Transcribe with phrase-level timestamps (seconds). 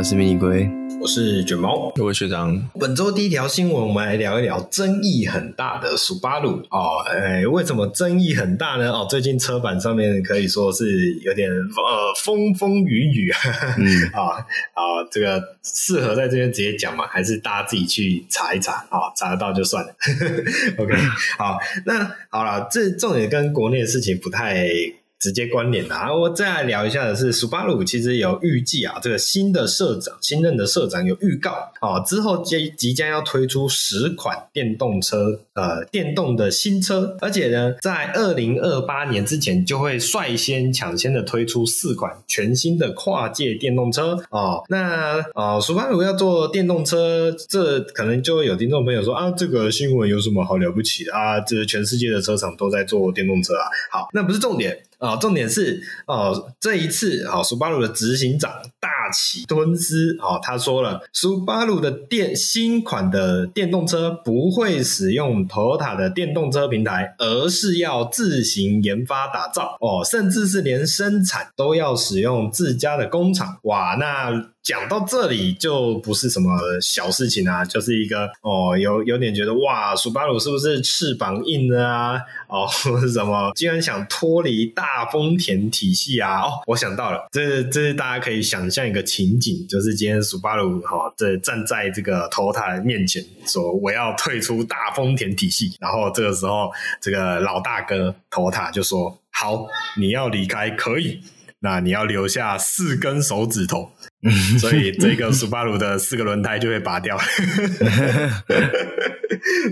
[0.00, 0.66] 我是迷你龟。
[0.98, 2.58] 我是卷毛，各位学长。
[2.78, 7.04] 本周第一条新闻，我们来聊一聊争议很大的 Subaru 哦。
[7.06, 8.90] 哎，为什么争议很大呢？
[8.90, 13.30] 哦，最近车板上面可以说是有点呃风风雨雨。
[13.76, 14.40] 嗯 啊
[14.72, 17.04] 啊，这个适合在这边直接讲吗？
[17.06, 19.12] 还是大家自己去查一查啊？
[19.14, 19.94] 查得到就算了。
[20.82, 20.94] OK，
[21.36, 24.66] 好，那好了，这重点跟国内的事情不太。
[25.20, 26.10] 直接关联啊！
[26.12, 44.64] 我再来聊一下的是，Subaru 其实有预计啊，这个新的社长，新任的社长有预告啊，之后即即将要推出十款电动车，呃，电动的新车，而且呢，在二零二八年之前就会率先抢先的推出四款全新的跨界电动车哦。
[44.70, 51.38] 那啊，Subaru 要做电动车，这可能就有听众朋友说啊，这个新闻有什么好了不起的啊？
[51.40, 53.68] 这全世界的车厂都在做电动车啊。
[53.90, 54.78] 好，那不是重点。
[55.00, 73.58] 啊、重点是哦，这一次啊，Subaru 的执行长大崎敦司啊，他说了，Subaru 的电新款的电动车不会使用 Toyota 的电动车平台，而是要自行研发打造哦，甚至是连生产都要使用自家的工厂。
[73.64, 74.50] 哇，那。
[74.62, 82.20] 讲到这里就不是什么小事情啊，就是一个哦，有有点觉得哇斯巴鲁是不是翅膀硬了啊？
[82.46, 82.68] 哦，
[83.00, 86.40] 是什么，竟然想脱离大丰田体系啊？
[86.42, 101.20] 哦，我想到了，这这是大家可以想象一个情景，就是今天斯巴鲁哈、哦，这站在这个 Toyota 面前说我要退出大丰田体系，然后这个时候这个老大哥 Toyota 就说好，你要离开可以。
[101.60, 103.92] 那你要留下四根手指头，
[104.58, 107.18] 所以这个 Subaru 的四个轮胎就会拔掉。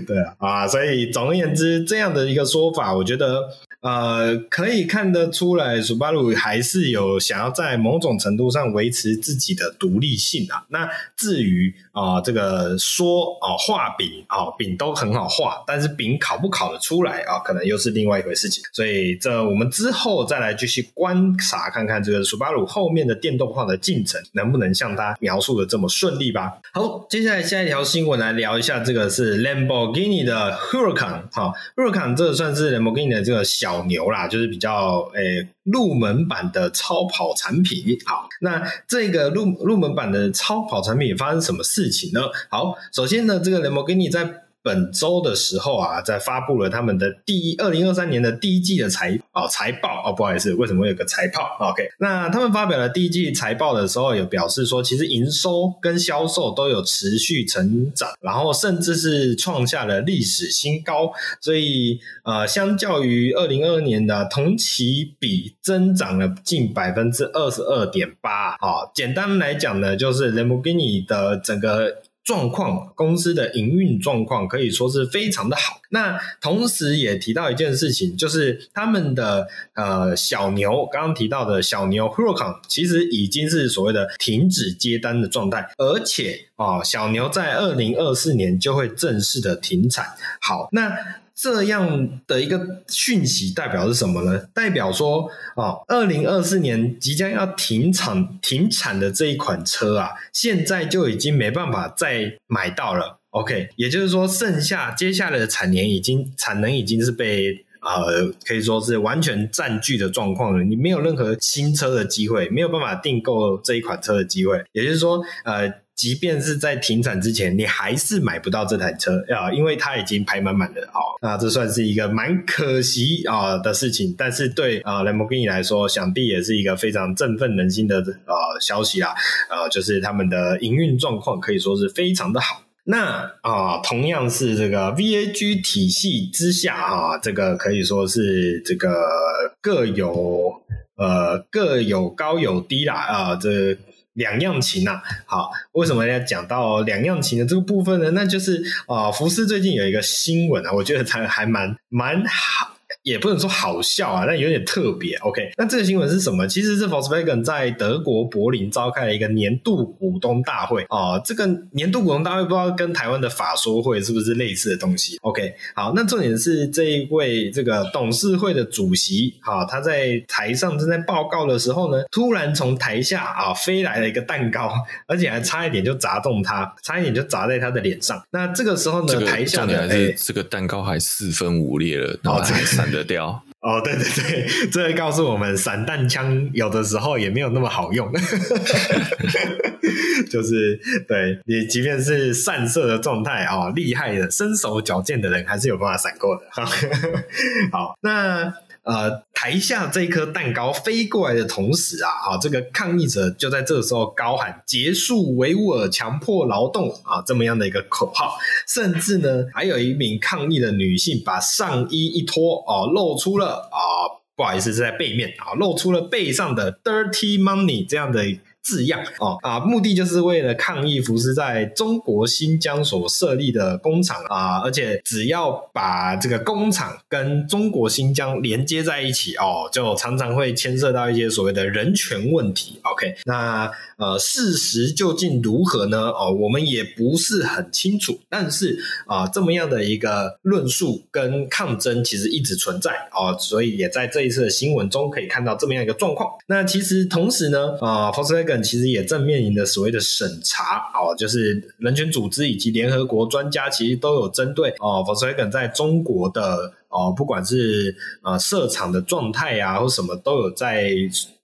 [0.07, 3.49] 对啊，啊，所以总而言之，这样的一个说法，我觉得。
[3.81, 10.65] 呃，可以看得出来，Subaru 还是有想要在某种程度上维持自己的独立性啊。
[10.67, 18.63] 那至于啊、呃，这个说啊画饼啊饼都很好画，但是饼烤不烤得出来啊，可能又是另外一回事情。
[18.71, 26.53] 所以这我们之后再来继续观察看看这个 Subaru 后面的电动化的进程能不能像他描述的这么顺利吧。
[26.73, 33.79] 好，接下来下一条新闻来聊一下，这个是 Lamborghini 的 Huracan 好，Huracan 这算是 Lamborghini 的这个小。
[33.89, 37.97] 牛啦，就是比较诶、入门版的超跑产品。
[38.05, 42.21] 好，那这个入入门版的超跑产品发生什么事情呢？
[42.49, 68.57] 好，首先呢，这个雷摩根尼在本周的时候啊，在发布了他们的第一二零二三年的第一季的财哦财报哦，不好意思，为什么会有个财报？OK，那他们发表了第一季财报的时候，有表示说，其实营收跟销售都有持续成长，然后甚至是创下了历史新高，所以呃，相较于二零二二年的同期比增长了近百分之二十二点八。
[68.59, 72.01] 好，简单来讲呢，就是 Lamborghini 的整个。
[72.29, 75.81] 状况，公司的营运状况可以说是非常的好。
[75.89, 90.05] 那同时也提到一件事情，就是他们的呃小牛，刚刚提到的小牛 Huracan 其实已经是所谓的停止接单的状态，而且啊、哦，小牛在二零二四年就会正式的停产。
[90.39, 90.95] 好，那。
[91.41, 94.37] 这样的一个讯息代表是什么呢？
[94.53, 103.21] 代表说，哦，二零二四年即将要停产停产的这一款车啊，现在就已经没办法再买到了。
[103.29, 110.63] OK，也就是说，剩下接下来的产年已经产能已经是被呃，可以说是完全占据的状况了。
[110.65, 114.61] 你没有任何新车的机会，没有办法订购这一款车的机会。
[114.73, 115.73] 也就是说，呃。
[115.99, 121.19] 即便是在停产之前，你还是买不到这台车啊，因为它已经排满满的哦。
[121.21, 129.13] 那这算是一个蛮可惜啊的事情，但是对啊兰博基尼来说，想必也是一个非常振奋人心的呃消息啦。
[129.49, 132.61] 呃，就是他们的营运状况可以说是非常的好。
[132.85, 138.89] 那啊，同样是这个 VAG 体系之下啊，这个可以说是这个
[139.59, 140.53] 各有
[140.95, 143.77] 呃各有高有低啦啊，这。
[144.19, 148.11] 两样情啊，好，为什么要讲到两样琴的这个部分呢？
[148.11, 152.75] 那就是啊、福斯最近有一个新闻啊，我觉得它还蛮蛮好。
[153.03, 155.15] 也不能说好笑啊，但有点特别。
[155.17, 156.47] OK，那这个新闻是什么？
[156.47, 161.21] 其实是 Volkswagen 在德国柏林召开了一个年度股东大会啊、哦。
[161.23, 174.73] 这个年度股东大会不知道跟台湾的法说会是不是类似的东西？OK，好，那重点是这一位这个董事会的主席啊，他在台上正在报告的时候呢，突然从台下啊飞来了一个蛋糕，
[175.07, 178.21] 而且还差一点就砸中他，差一点就砸在他的脸上。
[178.31, 182.97] 那这个时候呢，这个、台下的、欸、这个蛋糕还四分五裂了，然后这个 散。
[182.97, 188.09] 得掉哦，对对对，这告诉我们，散弹枪有的时候也没有那么好用，
[190.31, 196.43] 就是对你，即便是散射的状态哦，厉害的、身手矫健的人，还是有办法闪过的。
[197.71, 198.53] 好，那。
[198.89, 208.37] 呃，台下这一颗蛋糕飞过来的同时啊，啊，这个抗议者就在这个时候高喊“结束维吾尔强迫劳动”啊，这么样的一个口号，
[208.67, 213.77] 甚至呢，还有一名抗议的女性把上衣一脱，啊，露出了啊，
[214.35, 218.25] 不好意思，是在背面啊，露出了背上的 “dirty money” 这样的。
[218.69, 232.79] 字样哦啊，目的就是为了抗议福斯在中国新疆所设立的工厂啊，而且只要把这个工厂跟中国新疆连接在一起哦，就常常会牵涉到一些所谓的人权问题。
[232.83, 236.09] OK，那呃，事实究竟如何呢？
[236.09, 238.17] 哦，我们也不是很清楚。
[238.29, 246.29] 但是啊，这么样的一个论述跟抗争其实一直存在哦，所以也在这一次的新闻中可以看到这么样一个状况。
[246.47, 257.93] 那其实同时呢，啊，Volkswagen 其实也正面临的所谓的审查哦，就是人权组织以及联合国专家其实都有针对哦，Volkswagen 在中国的哦，不管是
[258.23, 260.93] 呃设厂的状态啊，或什么都有在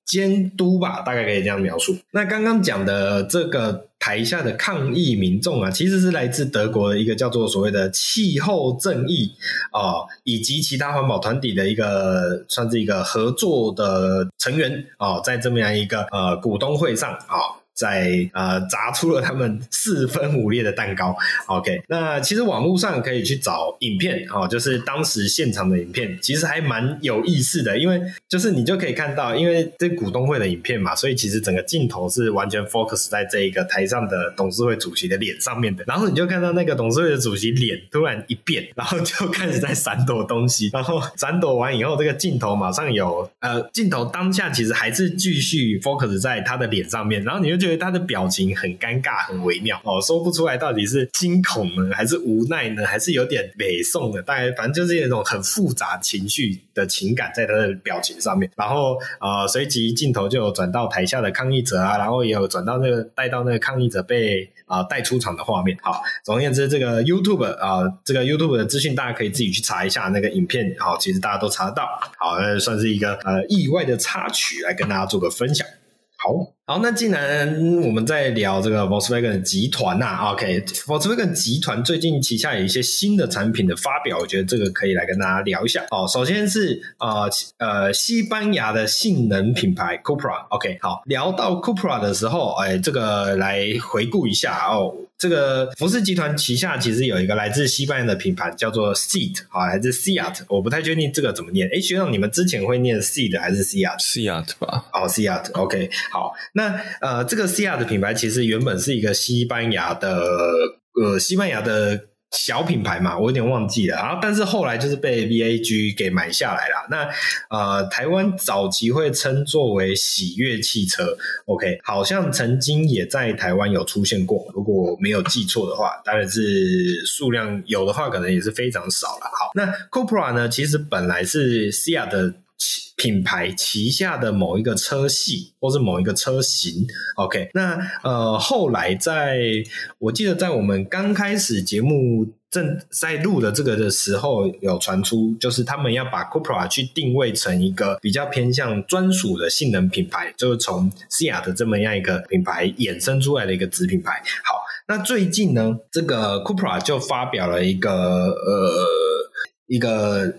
[0.05, 1.97] 监督吧，大概可以这样描述。
[2.11, 9.33] 那刚刚讲的这个台下的抗议民众啊，其实是来自德国的一个叫做所谓的气候正义
[9.71, 17.64] 啊、以及其他环保团体的一个算是一个合作的成员啊、在这么样一个呃股东会上啊。
[17.75, 21.15] 在呃砸出了他们四分五裂的蛋糕。
[21.47, 47.64] OK，那其实网络上可以去找影片哦，就是当时现场的影片，其实还蛮有意思的，因为就是你就可以看到，因为这股东会的影片嘛，所以其实整个镜头是完全 focus 在这一个台上的董事会主席的脸上面的，然后你就看到那个董事会的主席脸突然一变，然后就开始在闪躲东西，然后闪躲完以后，这个镜头马上有呃镜头当下其实还是继续 focus 在他的脸上面，然后你就。
[47.65, 58.49] 觉得他的表情很尴尬，很微妙哦，说不出来到底是惊恐呢，还是无奈呢，还是有点北宋的，大概反正就是一种很复杂情绪的情感在他的表情上面。
[58.55, 65.77] 然后呃，随即镜头就转到台下的抗议者啊，然后也有转到那个带到那个抗议者被啊、带出场的画面。
[65.81, 70.75] 好，总而言之，这个 YouTube 啊、这个 YouTube 的资讯大家可以自己去查一下那个影片。
[70.79, 71.87] 好，其实大家都查得到。
[72.17, 75.67] 好，那算是一个呃意外的插曲，来跟大家做个分享。
[76.17, 76.55] 好。
[76.67, 77.47] 好，那既然
[77.83, 85.85] 我们在聊这个 Volkswagen 集团呐、啊，OK，Volkswagen 集团最近旗下有一些新的产品的发表，我觉得这个可以来跟大家聊一下。
[85.91, 87.29] 哦，首先是呃
[87.59, 101.69] 呃西班牙的性能品牌 Cupra，OK，好，聊到 Cupra 的时候，哎，这个来回顾一下哦，这个福斯集团旗下其实有一个来自西班牙的品牌叫做 Seat，好，来自 Seat，我不太确定这个怎么念。
[101.71, 104.85] 哎，学长，你们之前会念 Seat 还是 Seat？Seat 吧。
[104.91, 106.33] 哦，Seat，OK，好。
[106.55, 110.23] 那呃，这个 Seat 的品牌其实原本是一个西班牙的
[111.01, 111.99] 呃西班牙的
[112.31, 113.97] 小品牌嘛，我有点忘记了。
[113.97, 116.87] 然后，但是后来就是被 VAG 给买下来了。
[116.89, 117.09] 那
[117.49, 129.25] 呃，台湾早期会称作为喜悦汽车，OK，好像曾经也在台湾有出现过，如果没有记错的话，当然是数量有的话，可能也是非常少了。
[129.25, 132.33] 好，那 Cupra 呢，其实本来是西亚的。
[132.97, 139.41] 品牌旗下的某一个车系，或是某一个车型，OK，那呃，后来在
[139.99, 154.23] 我记得在我们刚开始节目正在录的这个的时候，有传出就是他们要把 Cupra 去定位成一个比较偏向专属的性能品牌，就是从西亚的这么样一个品牌衍生出来的一个子品牌。
[154.45, 158.85] 好，那最近呢，这个 Cupra 就发表了一个呃
[159.67, 160.33] 一个。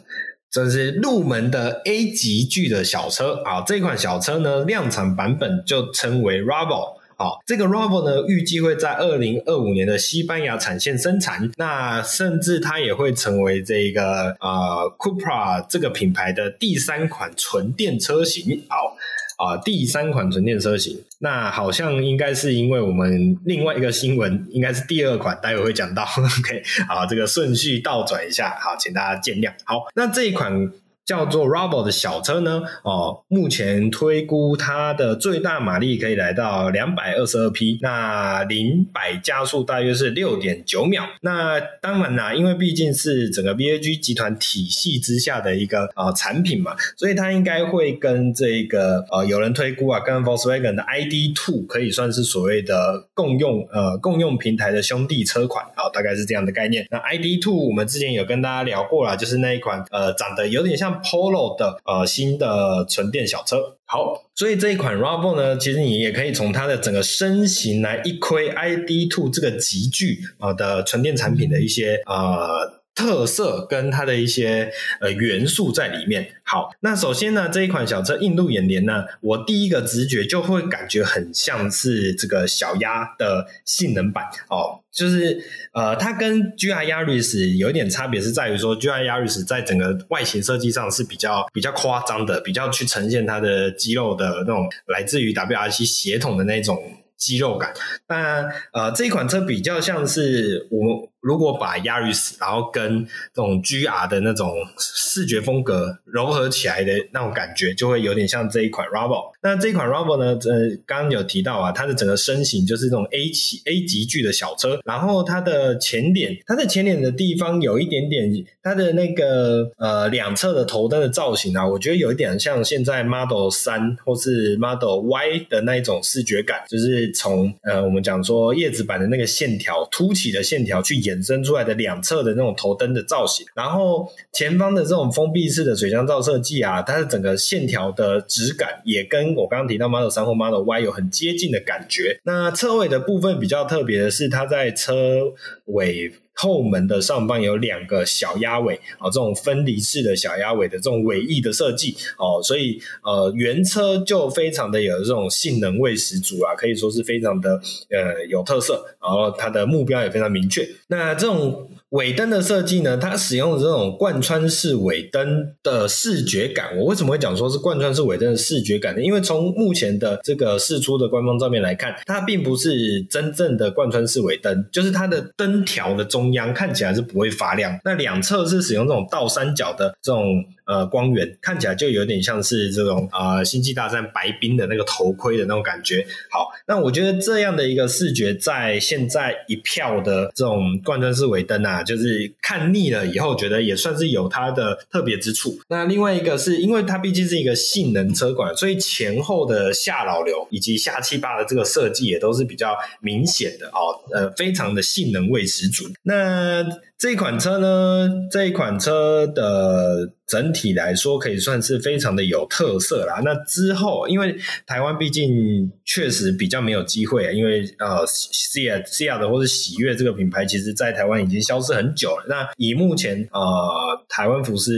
[0.57, 18.63] 这是入门的 A 级距的小车啊，这款小车呢，量产版本就称为 Ravo 啊，这个 Ravo 呢，预计会在二零二五年的西班牙产线生产，那甚至它也会成为这个呃 Cupra 这个品牌的第三款纯电车型。
[18.69, 18.97] 好。
[19.39, 26.02] 啊，第三款纯电车型，那好像应该是因为我们另外一个新闻，应该是第二款，待会会讲到。
[26.38, 29.52] OK，好，这个顺序倒转一下，好，请大家见谅。
[29.64, 30.70] 好，那这一款。
[31.07, 41.05] 叫做 Ravo 的小车呢，哦，目前推估它的最大马力可以来到两百二十二匹，那零百加速大约是六点九秒。
[41.21, 56.85] 那当然啦，因为毕竟是整个 VAG 集团体系之下的一个呃产品嘛，所以它应该会跟这个呃有人推估啊，跟 Volkswagen 的 ID.2 可以算是所谓的共用呃共用平台的兄弟车款啊，大概是这样的概念。
[56.91, 60.96] 那 ID.2 我们之前有跟大家聊过了，就是那一款呃长得有点像。
[61.03, 63.76] Polo 的呃新的纯电小车。
[63.85, 69.09] 好，所以这一款 RAV4 呢，其实你也可以从它的整个身形来一窥 ID.
[69.11, 72.75] Two 这个集聚啊的纯电产品的一些呃。
[72.97, 76.29] 特色跟它的一些呃元素在里面。
[76.43, 85.38] 好，那首先呢，这一款小车映入眼帘呢，我第一个直觉就会感觉很像是这个小鸭的性能版哦，就是
[85.75, 96.81] 呃，它跟 GR Yaris 有一点差别是在于说，GR Yaris 在整个外形设计上是比较比较夸张的，比较去呈现它的肌肉的那种来自于 WRC 血统的那种
[97.19, 97.75] 肌肉感。
[98.07, 101.11] 但呃，这一款车比较像是我。
[101.20, 109.32] 如果把 Yaris 然后跟这种 GR 的那种视觉风格融合起来的那种感觉，就会有点像这一款 RAV4。
[109.42, 118.30] 那这一款 RAV4 呢，呃，刚刚有提到啊，它的整个身形就是这种 A 级 A 级距的小车，然后它的前脸，它的前脸的地方有一点点，
[118.62, 131.06] 它的那个呃两侧的头灯的造型啊，我觉得有一点像现在 Model 3或是 Model Y 的那一种视觉感，就是从呃我们讲说叶子板的那个线条凸起的线条去。
[131.07, 142.21] 衍生出来的两侧的那种头灯的造型，然后前方的这种封闭式的水箱罩设计啊，它的整个线条的质感也跟我刚刚提到 Model 三或 Model Y 有很接近的感觉。
[142.25, 144.95] 那车尾的部分比较特别的是，它在车
[145.67, 146.13] 尾。
[146.37, 160.69] 后门的上方有两个小鸭尾啊，这种分离式的小鸭尾的这种尾翼的设计哦，所以呃原车就非常的有这种性能味十足啊，可以说是非常的呃有特色，然后它的目标也非常明确。
[160.87, 161.69] 那这种。
[161.90, 169.00] 尾灯的设计呢，它使用的这种贯穿式尾灯的视觉感，我为什么会讲说是贯穿式尾灯的视觉感呢？
[169.00, 180.25] 因为从目前的这个试出的官方照片来看，它并不是真正的贯穿式尾灯，就是它的灯条的中央看起来是不会发亮，那两侧是使用这种倒三角的这种。
[180.66, 186.04] 呃，光源看起来就有点像是这种呃，星际大战白冰的那个头盔的那种感觉。
[186.30, 195.58] 好，那我觉得这样的一个视觉，在现在一票的这种贯穿式尾灯啊，就是看腻了以后，觉得也算是有它的特别之处。
[195.68, 205.85] 那另外一个是因为它毕竟是一个性能车款，所以前后的下扰流以及下气坝的这个设计也都是比较明显的哦，呃，非常的性能味十足。
[206.02, 206.64] 那
[206.99, 213.21] 这一款车呢，这一款车的整体来说可以算是非常的有特色啦。
[213.23, 214.35] 那之后，因为
[214.67, 222.25] 台湾毕竟确实比较没有机会，因为呃，SEAT、SEAT 的或是喜悦这个品牌，其实在台湾已经消失很久了。
[222.31, 224.73] 那以目前呃，台湾福斯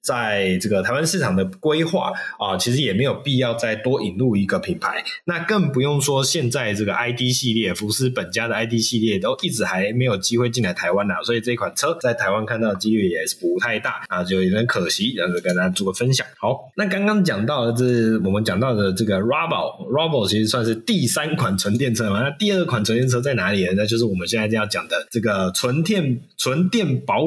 [0.00, 5.04] 在这个台湾市场的规划啊，其实也没有必要再多引入一个品牌。
[5.26, 11.57] 那更不用说现在这个 ID 系列，福斯本家的 ID 系列都一直还没有机会进来台湾啦，所以这。
[11.58, 16.26] 款车在台湾看到的几率也是不太大啊，就有点可惜，然后跟大家做个分享。
[16.38, 22.22] 好，那刚刚讲到的这我们讲到的这个 RAV4，RAV4 其实算是第三款纯电车嘛。
[22.22, 23.72] 那第二款纯电车在哪里呢？
[23.76, 27.24] 那就是我们现在要讲的这个纯电纯电宝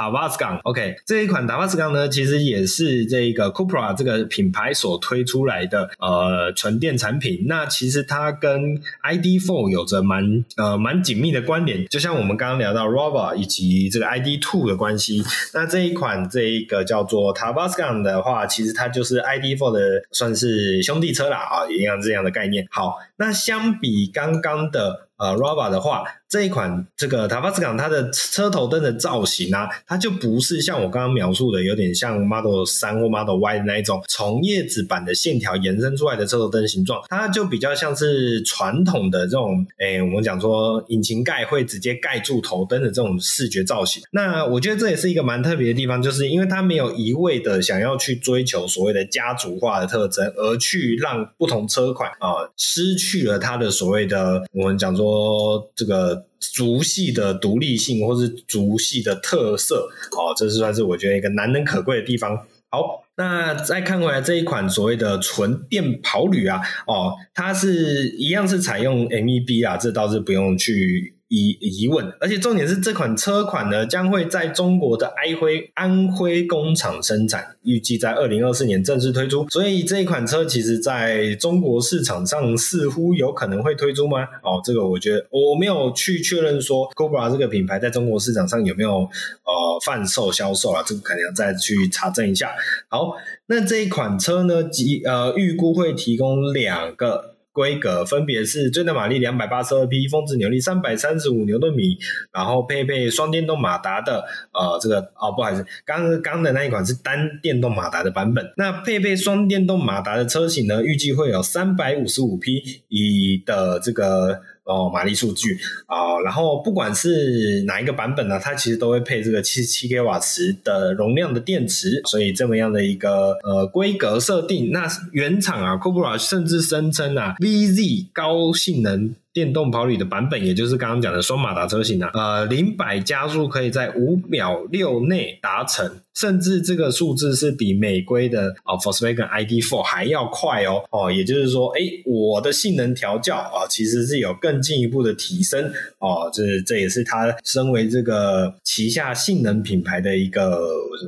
[0.00, 0.60] Tavascan。
[0.62, 7.44] OK，这一款 Tavascan 呢，其实也是这个 Cupra 这个品牌所推出来的呃纯电产品。
[7.46, 19.80] 那其实它跟 ID.4 有着蛮呃蛮紧密的关联，就像我们刚刚聊到 RAV4 以及这个 ID.2 的关系，那这一款这一个叫做 Tavascan 的话，其实它就是 ID.4 的
[20.12, 22.66] 算是兄弟车啦啊，一样这样的概念。
[22.70, 26.02] 好，那相比刚刚的呃 RAV4 的话。
[26.30, 44.00] 这一款这个 Tavascan 它的车头灯的造型啊，它就不是像我刚刚描述的，有点像 Model 3或 Model Y 的那一种从叶子板的线条延伸出来的车头灯形状，它就比较像是传统的这种，诶，我们讲说引擎盖会直接盖住头灯的这种视觉造型。
[44.12, 55.09] 那我觉得这也是一个蛮特别的地方，就是因为它没有一味的想要去追求所谓的家族化的特征，而去让不同车款啊、失去了它的所谓的我们讲说
[55.74, 56.26] 这个。
[56.54, 62.34] 族系的独立性，或是族系的特色，哦，这是算是我觉得一个难能可贵的地方。
[62.70, 71.14] 好，那再看回来这一款所谓的纯电跑旅啊，哦，它是一样是采用 MEB 啊，这倒是不用去。
[71.30, 79.48] 疑疑问，而且重点是这款车款呢，将会在中国的安徽安徽工厂生产，预计在二零二四年正式推出。
[79.48, 84.24] 所以这一款车其实在中国市场上似乎有可能会推出吗？
[84.42, 92.50] 哦，这个我觉得我没有去确认说 Cobra 这个品牌在中国市场上有没有呃贩售销售啊，这个可能要再去查证一下。
[92.88, 93.14] 好，
[93.46, 97.36] 那这一款车呢，即呃预估会提供两个。
[97.60, 101.98] 规格，分别是最大马力两百八十二匹，峰值扭力三百三十五牛顿米，
[102.32, 104.24] 然后配备双电动马达的，
[104.54, 108.50] 呃，这个哦，不好意思，刚刚的那一款是单电动马达的版本。
[108.56, 114.40] 那配备双电动马达的车型呢，预计会有三百五十五匹以的这个。
[114.64, 129.14] 哦，马力数据啊、然后不管是哪一个版本呢，它其实都会配这个七十七 k 瓦时的容量的电池，所以这么样的一个呃规格设定，那原厂啊，Cupra 甚至声称啊，VZ 高性能。
[129.32, 150.60] 电动跑旅的版本，也就是刚刚讲的双马达车型啊，呃，零百加速可以在五秒六内达成，甚至这个数字是比美规的啊 Volkswagen ID.4 还要快哦哦，也就是说，哎，我的性能调教啊，其实是有更进一步的提升哦，这这也是它身为这个旗下性能品牌的一个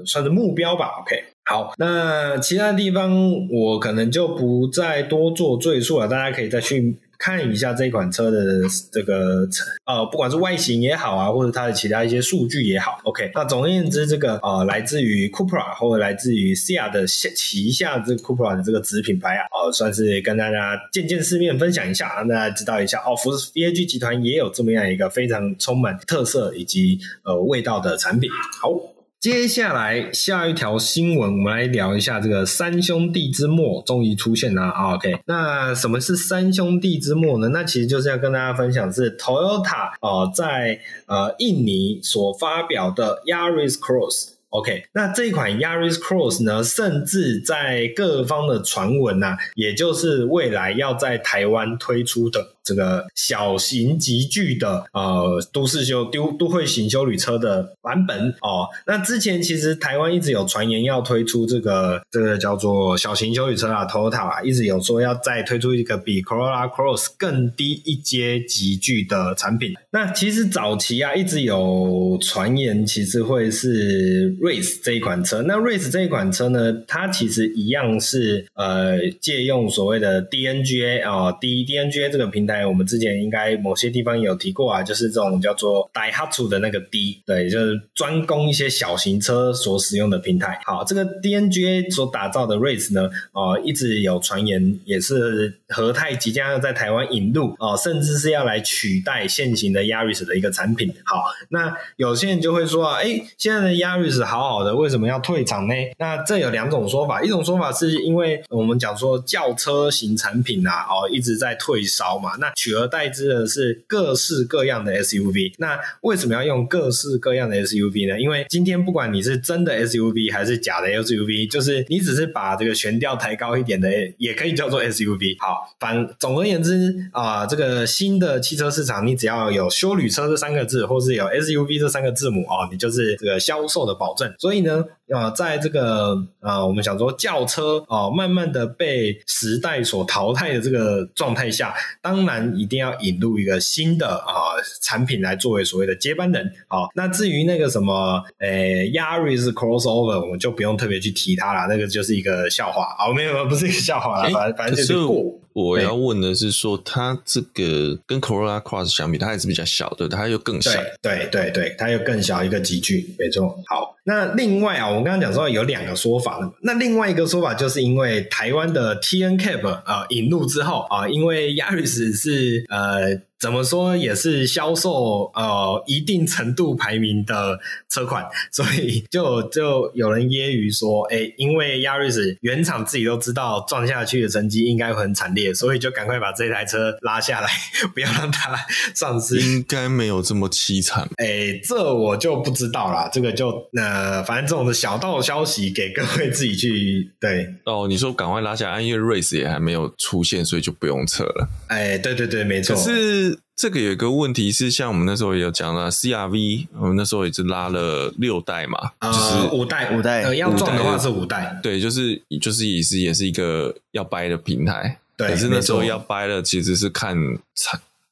[0.06, 1.00] 算是目标吧。
[1.00, 6.96] OK，好，那其他地方我可能就不再多做赘述了，大家可以再去。
[7.22, 9.46] 看一下这款车的这个
[9.86, 13.30] 呃，不管是外形也好啊，或者它的其他一些数据也好，OK。
[13.32, 28.28] 那总而言之，这个呃，来自于 Cupra 或者来自于 SEAT 的旗下这个 Cupra 的这个子品牌啊，呃，算是跟大家见见世面，分享一下，让大家知道一下哦，福斯 VAG 集团也有这么样一个非常充满特色以及呃味道的产品。
[28.60, 28.91] 好。
[29.22, 34.70] 接下来下一条新闻，我们来聊一下这个三兄弟之末终于出现了。
[34.70, 37.46] OK，那什么是三兄弟之末呢？
[37.50, 44.30] 那其实就是要跟大家分享是 Toyota 啊、呃，在呃印尼所发表的 Yaris Cross。
[44.48, 52.48] OK，那这款 Yaris Cross 呢，甚至在各方的传闻呐，也就是未来要在台湾推出的。
[52.64, 69.74] 这个小型级距的呃都市修都都会型休旅车的版本哦，那之前其实台湾一直有传言要推出这个这个叫做小型休旅车啊，Toyota 啊，一直有说要再推出一个比 Corolla Cross 更低一阶级距的产品。
[69.90, 75.42] 那其实早期啊一直有传言，其实会是 Race 这一款车。
[75.42, 82.51] 那 Race 这一款车呢，它其实一样是呃借用所谓的 DNGA 啊、D DNGA 这个平台。
[82.66, 90.60] 我们之前应该某些地方有提过啊，就是这种叫做 Daihatsu 的那个 D，对，就是专供一些小型车所使用的平台。
[90.64, 100.92] 好，这个 DNGA 所打造的 Race 呢，哦、一直有传言也是和泰即将要在台湾引入哦、甚至是要来取代现行的 Yaris 的一个产品。
[101.04, 105.74] 好，那有些人就会说啊，哎，现在的 Yaris 好好的，为什么要退场呢？
[105.98, 112.32] 那这有两种说法，一种说法是因为我们讲说轿车型产品啊，哦，一直在退烧嘛。
[112.42, 115.54] 那取而代之的是各式各样的 SUV。
[115.58, 118.20] 那为什么要用各式各样的 SUV 呢？
[118.20, 125.36] 因为今天不管你是真的 SUV 还是假的 SUV，就是你只是把这个悬吊抬高一点的，也可以叫做 SUV。
[125.38, 134.34] 好，反总而言之啊、这个新的汽车市场，你只要有休旅车这三个字，或是有 SUV 这三个字母、哦，你就是这个销售的保证。
[134.38, 134.84] 所以呢。
[135.12, 146.46] 啊、呃，在这个呃，我们想说轿车啊、呃，慢慢的被时代所淘汰的这个状态下，当然一定要引入一个新的啊、呃、产品来作为所谓的接班人。
[146.68, 148.48] 啊、呃，那至于那个什么呃
[148.86, 155.38] Yaris Crossover，我们就不用特别去提它了，那个就是一个笑话啊、哦，没有，不是一个笑话了，反正反正就是过。
[155.54, 160.70] 我要问的是说，它这个跟 Corolla Cross 相比，它还是比较小的，它又更小。
[161.02, 163.54] 对对对，它又更小一个集距，没错。
[163.66, 173.22] 好，那另外啊，我们刚刚讲说有两个说法，那另外一个说法就是因为台湾的 TNCAP 啊、引入之后啊、因为 Yaris 是呃。
[173.42, 187.48] 怎么说也是销售呃一定程度排名的车款，所以就就有人揶揄说，哎，因为 Yaris 原厂自己都知道撞下去的成绩应该会很惨烈，所以就赶快把这台车拉下来，
[187.92, 188.56] 不要让它
[188.94, 189.40] 上市。
[189.40, 191.08] 应该没有这么凄惨。
[191.16, 197.52] 哎，这我就不知道啦，这个就呃，反正这种的小道消息给各位自己去对。
[197.64, 201.48] 哦，你说赶快拉下来，因为 Race 也还没有出现，所以就不用测了。
[201.66, 202.76] 哎，对对对，没错。
[202.76, 203.31] 可是。
[203.54, 217.16] 这个有一个问题是，像我们那时候也有讲了，CRV，我们那时候也是拉了六代嘛，呃、就是五代，五代，呃，要撞的话是五代，对，就是就是也是也是一个要掰的平台，对，可是那时候要掰了其实是看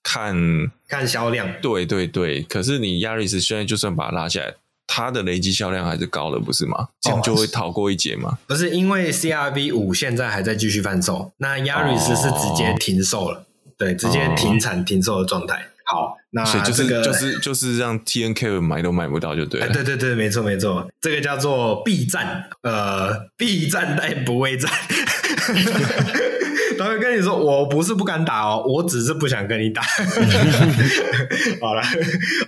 [0.04, 4.54] 看看销量，对对对，可是你 Yaris 现在就算把它拉下来，
[4.86, 6.88] 它的累积销量还是高的，不是吗？
[7.00, 8.38] 这样就会逃过一劫吗？
[8.46, 13.38] 不是，因为 CRV 五现在还在继续贩售，那 Yaris 是直接停售了。
[13.38, 13.44] 哦
[13.80, 15.66] 对，直接停产停售的状态。
[15.84, 19.68] 好，那这个就是就是就是让 T N K 买都买不到就对了。
[19.72, 24.70] 对对对，没错没错，这个叫做 B 站，呃，，B 站但不畏战。
[26.80, 29.82] 他会跟你说，我不是不敢打哦，我只是不想跟你打。
[31.60, 31.82] 好了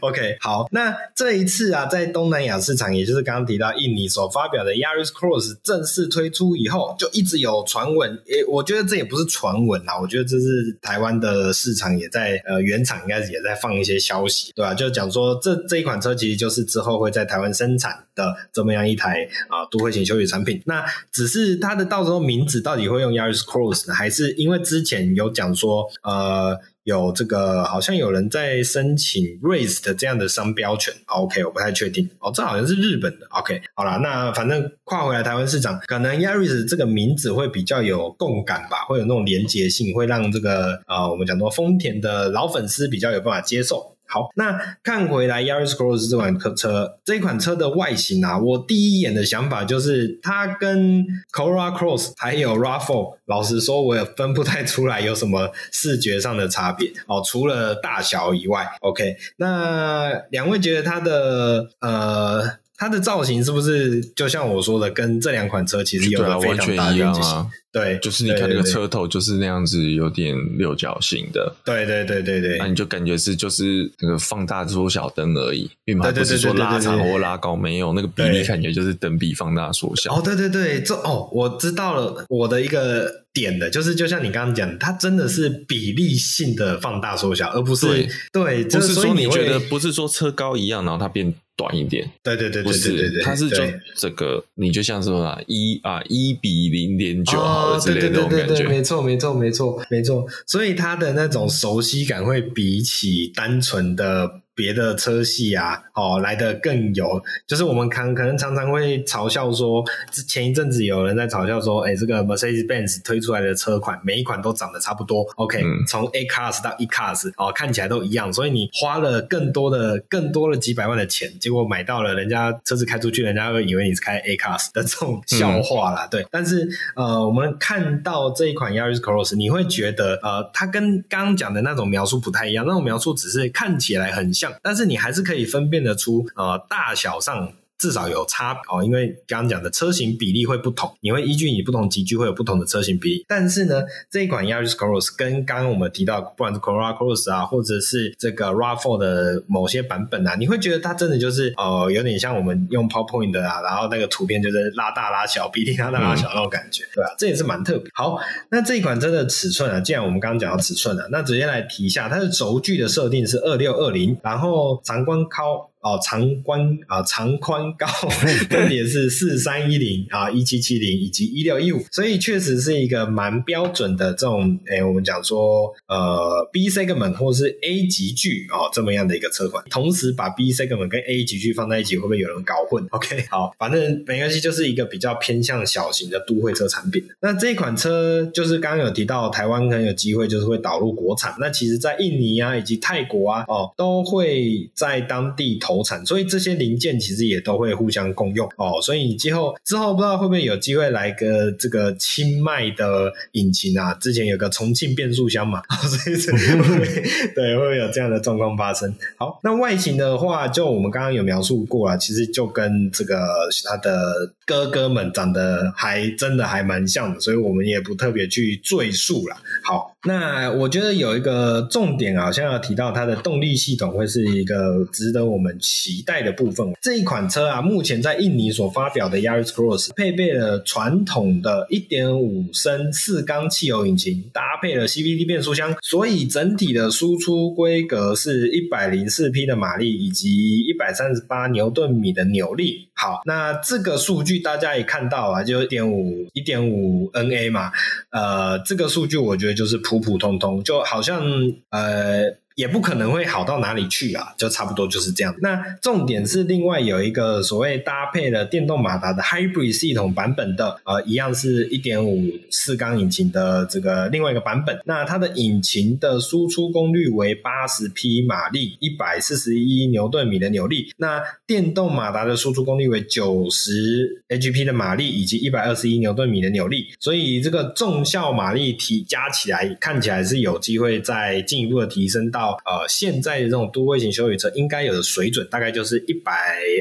[0.00, 8.10] ，OK，好，那这一次啊，在东南亚市场，也就是刚刚提到印尼所发表的 Yaris Cross 正式推出以后，就一直有传闻。
[8.26, 14.74] 诶，我觉得这也不是传闻啊，我觉得这是台湾的市场也在呃原厂应该是也在放一些消息，对吧、啊？
[14.74, 20.62] 就讲说这这一款车其实就是之后会在台湾生产的这么样一台啊都会型休旅产品。
[20.64, 26.58] 那只是它的到时候名字到底会用 Yaris Cross 呢，还是是因为之前有讲说呃。
[26.84, 30.92] 有这个，好像有人在申请 Race 的这样的商标权。
[31.06, 32.10] OK，我不太确定。
[32.18, 33.26] 哦，这好像是日本的。
[33.30, 43.91] OK，好啦，那反正跨回来台湾市场，可能 Yaris 这个名字会比较有共感吧，会有那种连结性，会让这个呃，我们讲说丰田的老粉丝比较有办法接受。
[44.12, 58.68] 好，那看回来，Yaris Cross 这款车，这款车的外形啊，我第一眼的想法就是它跟 Corolla Cross 还有 RAV4，老实说，我也分不太出来有什么视觉上的差别哦，除了大小以外。
[58.82, 62.42] OK，那两位觉得它的呃，
[62.82, 67.46] 它的造型是不是就像我说的，跟这两款车其实有个非常大的连接性？
[67.70, 71.54] 对，就是你看那个车头就是那样子，有点六角形的。
[71.64, 80.12] 对对对对对，那你就感觉是就是那个放大缩小灯而已，并不是说拉长或拉高，没有那个比例，感觉就是等比放大缩小。
[80.12, 92.10] 哦，对对对，这哦，我知道了，我的一个点的，就是就像你刚刚讲的，它真的是比例性的放大缩小，而不是对，对不是说你觉得不是说车高一样，然后它变短一点。
[92.22, 93.56] 对对对不是，它是就
[93.96, 97.38] 这个，你就像说啊，一啊一比零点九。
[97.38, 104.41] 哦，对对对对对，没错没错没错没错，所以它的那种熟悉感会比起单纯的。
[104.54, 109.82] 别的车系啊，哦，来的更有，就是我们可可能常常会嘲笑说，
[110.28, 126.26] 前一阵子有人在嘲笑说，哎，这个 Mercedes-Benz 推出来的车款，每一款都长得差不多，OK，嗯，从 A Class 到 E Class，哦，看起来都一样，所以你花了更多的、更多了几百万的钱，结果买到了人家车子开出去，人家会以为你是开 A Class 的这种笑话啦，嗯，对。
[126.30, 137.52] 但是呃，我们看到这一款 Yaris Cross，你会觉得呃，它跟刚刚讲的那种描述不太一样，那种描述只是看起来很但是你还是可以分辨得出，呃，大小上。
[137.82, 143.24] 至少有差哦，因为刚刚讲的车型比例会不同，你会依据你不同级距会有不同的车型比例。
[143.26, 157.14] 但是呢，这一款 Yaris Cross 跟刚刚我们提到，不管是 Corolla Cross 啊，或者是这个 RAV4 的某些版本啊，你会觉得它真的就是呃，有点像我们用 PowerPoint 的啊，然后那个图片就是拉大拉小，比例拉大拉小那种感觉，嗯、对吧、啊？
[157.18, 157.90] 这也是蛮特别。
[157.94, 158.16] 好，
[158.48, 165.71] 那这一款车的尺寸啊，既然我们刚刚讲到尺寸啊，那直接来提一下，它的轴距的设定是二六二零，然后长宽高。
[165.82, 167.86] 哦，长宽啊，长宽高
[168.48, 187.02] 分别是四三一零啊，一七七零以及一六一五，所以确实是一个蛮标准的这种，诶、欸、我们讲说呃 B segment 或是 A 级距啊、哦、这么样的一个车款，同时把 B segment 跟 A 级距放在一起，会不会有人搞混？OK， 好，反正没关系，就是一个比较偏向小型的都会车产品。
[187.20, 195.71] 那这款车就是刚刚有提到，台湾很有机会就是会导入国产，那其实在印尼啊以及泰国啊哦都会在当地投。
[195.72, 198.80] 投产，所以这些零件其实也都会互相共用哦。
[198.82, 203.94] 所以你之后之后不知道会不会有机会来个这个清迈的引擎啊？
[203.94, 207.02] 之前有个重庆变速箱嘛， 所以会
[207.34, 208.94] 对会不会有这样的状况发生？
[209.16, 213.16] 好，那外形的话，就我们刚刚有描述过了，其实就跟这个
[213.64, 219.36] 它的哥哥们长得还真的还蛮像的，所以我们也不特别去赘述了。
[219.64, 219.90] 好。
[220.04, 226.74] 那我觉得有一个重点啊，好像要提到它的动力系统会是一个值得我们期待的部分。
[226.80, 242.88] 这一款车啊，目前在印尼所发表的 Yaris Cross 配备了传统的1.5升四缸汽油引擎，搭配了 CVT 变速箱，所以整体的输出规格是104匹的马力以及138牛顿米的扭力。
[242.94, 247.70] 好，那这个数据大家也看到啊，就1.5 1.5 NA 嘛，
[248.10, 249.82] 呃，这个数据我觉得就是。
[249.82, 251.22] 普普通通，就好像
[251.70, 252.41] 呃。
[252.54, 255.34] 也不可能会好到哪里去啊，就差不多就是这样。
[255.40, 264.78] 那重点是另外有一个所谓搭配了电动马达的 Hybrid 系统版本的，呃，一样是一点五四缸引擎的这个另外一个版本。
[264.84, 270.92] 那它的引擎的输出功率为八十匹马力，一百四十一牛顿米的扭力。
[270.96, 286.32] 那电动马达的输出功率为九十 HP 的马力以及一百二十一牛顿米的扭力，所以这个重效马力提加起来，看起来是有机会再进一步的提升到到呃现在的这种都会型修理车应该有的水准，大概就是一百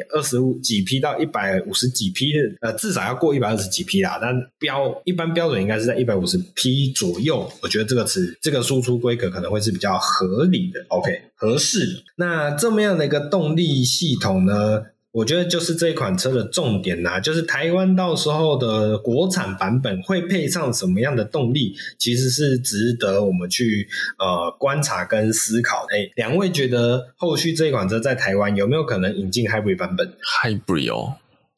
[0.09, 4.17] 二十五几匹到一百五十几匹的，呃，至少要过一百二十几匹啦。
[4.19, 12.03] 但标一般标准应该是在一百五十匹左右，我觉得这个词这个输出规格可能会是比较合理的，OK，合适的。
[12.15, 14.83] 那这么样的一个动力系统呢？
[15.13, 25.85] 我觉得就是这款车的重点呐，就是台湾到时候的国产版本会配上什么样的动力，其实是值得我们去呃观察跟思考。
[25.89, 31.15] 哎，两位觉得后续这款车在台湾有没有可能引进 Hybrid 版本？Hybrid 哦，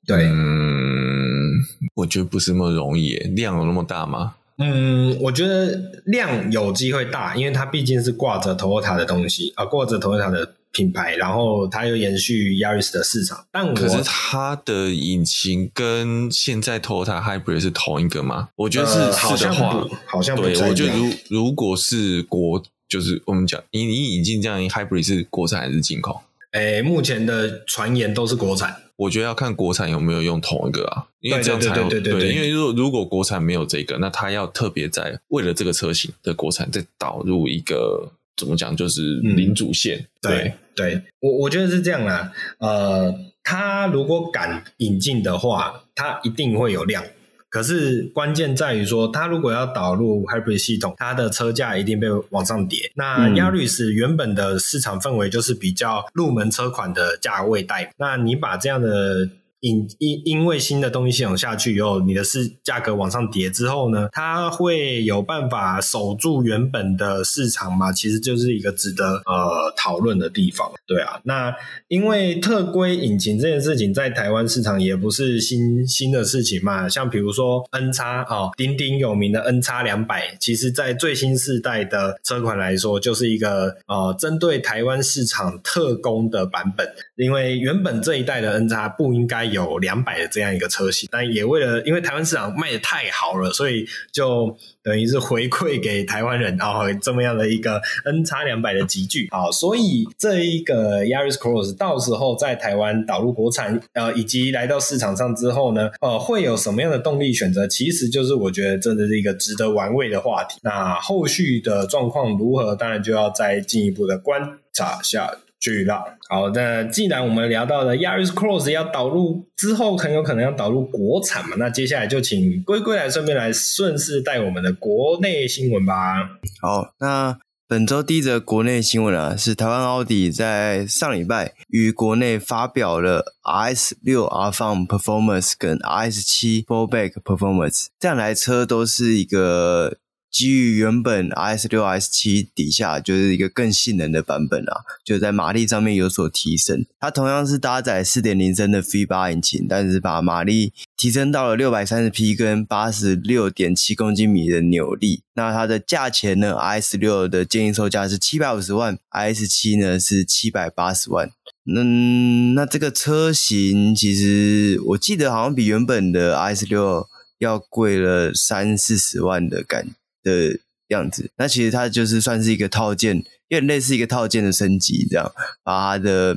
[0.07, 1.51] 对，嗯，
[1.93, 4.33] 我觉得不是那么容易，量有那么大吗？
[4.57, 10.53] 嗯，我觉得量有机会大，因为它毕竟是挂着 Toyota 的东西啊，挂着 Toyota 的。
[10.73, 18.49] 品牌，然后它又延续 Yaris 的市场，但我可是它的引擎跟现在 Toyota Hybrid 是同一个吗？
[18.55, 20.59] 我觉得是，呃、好像不，好像不对。
[20.67, 26.21] 我觉得如如果是国，就是我们讲你你引进这样一 Hybrid 是国产还是进口？
[26.53, 28.75] 诶，目前的传言都是国产。
[28.95, 32.35] 我觉得要看国产有没有用同一个啊，因为这样才有对，对，对，对，对，对。
[32.35, 38.11] 因为如果如果国产没有这个，那它要特别在为了这个车型的国产再导入一个。
[38.35, 38.75] 怎么讲？
[38.75, 42.31] 就是零主线，嗯、对对，我我觉得是这样啦。
[42.57, 47.03] 呃，他如果敢引进的话，他一定会有量。
[47.49, 52.91] 可是关键在于说，他如果要导入 Hybrid 系统，它的车价一定被往上叠。
[52.95, 59.29] 那 Yaris 原本的市场氛围就是比较入门车款的价位带，那你把这样的。
[59.63, 67.89] 因因因为新的动力系统下去以后，你的市价格往上叠之后呢，它会有办法守住原本的市场吗？
[67.89, 70.69] 其实就是一个值得呃讨论的地方。
[70.85, 71.55] 对啊，那
[71.87, 89.52] 因为特规引擎这件事情在台湾市场也不是新新的事情嘛，像比如说 NX 哦，鼎鼎有名的 NX 两百，其实在最新世代的车款来说，就是一个呃针对台湾市场特供的版本，因为原本这一代的 NX 不应该。
[89.53, 107.67] 有两百的这样一个车型，但也为了因为台湾市场卖的太好了，所以就等于是回馈给台湾人啊、这么样的一个 NX 两百的集聚啊，所以这一个 Yaris Cross 到时候在台湾导入国产，呃，以及来到市场上之后呢，呃，会有什么样的动力选择？
[107.67, 110.59] 其实就是我觉得真的是一个值得玩味的话题。
[110.63, 115.29] 那后续的状况如何，当然就要再进一步的观察下。
[115.63, 126.31] 去了，好，那既然我们聊到了 Yaris Cross 要导入之后，很有可能要导入国产嘛，那接下来就请龟龟来顺便来顺势带我们的国内新闻吧。
[126.61, 139.95] 好，那本周第一则国内新闻啊，是台湾奥迪在上礼拜于国内发表了 RS 六 R-Form Performance 跟 RS 七 Fallback Performance 这两台车都是一个。
[140.33, 146.83] 基于原本 RS 六、RS 七底下就是一个更性能的版本啊，就在马力上面有所提升。
[146.99, 155.21] 它同样是搭载四点零升的 V 八引擎，但是把马力提升到了六百三十匹跟八十六点七公斤米的扭力。
[155.35, 161.29] 那它的价钱呢？i s 六的建议售价是七百五十万，i s 七呢是七百八十万。
[161.65, 169.93] 嗯，那这个车型其实我记得好像比原本的 i s 六要贵了三四十万的感觉。
[170.23, 173.17] 的样子，那其实它就是算是一个套件，
[173.49, 175.31] 有点类似一个套件的升级，这样
[175.63, 176.35] 把它的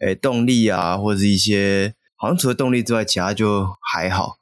[0.00, 4.36] 诶、动力啊，或者是一些好像除了动力之外，其他就还好。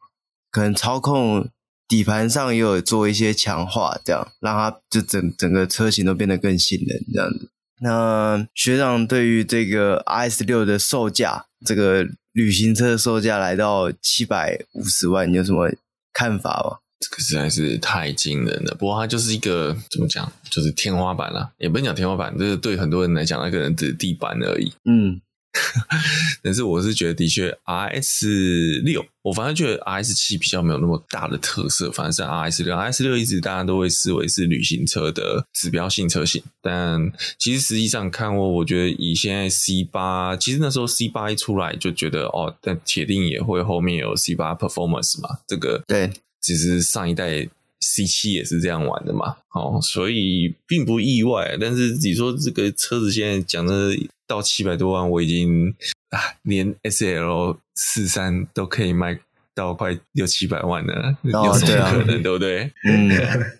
[0.50, 1.50] 可能操控
[1.86, 7.50] 底盘上也有做一些强化，这样让它就整整个车型都变得更性能这样子。
[7.80, 15.70] 那学长对于这个 i s 六的售价，这个旅行车的售价来到七百五十万，你有什么
[16.14, 16.78] 看法吗？
[17.08, 24.72] 这个实在是太惊人了，不过它就是一个怎么讲，就是天花板啦，也不能讲天花板，这个对很多人来讲，那个人只是地板而已。
[24.86, 25.20] 嗯，
[26.42, 37.00] 但是我是觉得，的确，RS 六，我反正觉得 RS 七比较没有那么大的特色，反正是 RS 六，RS 六一直大家都会视为是旅行车的指标性车型，但
[37.38, 46.10] 其实实际上看过，我觉得以现在 C 八，其实那时候 C 八一出来就觉得哦，但铁定也会后面有 C 八 Performance 嘛，这个对。
[46.46, 47.44] 其实上一代
[47.80, 51.58] C 七也是这样玩的嘛，哦，所以并不意外。
[51.60, 53.96] 但是你说这个车子现在讲的
[54.28, 55.74] 到七百多万，我已经
[56.10, 59.18] 啊，连 S L 四三都可以卖
[59.56, 62.70] 到快六七百万了，哦、 有什么可能，对，不对？
[62.86, 63.10] 嗯，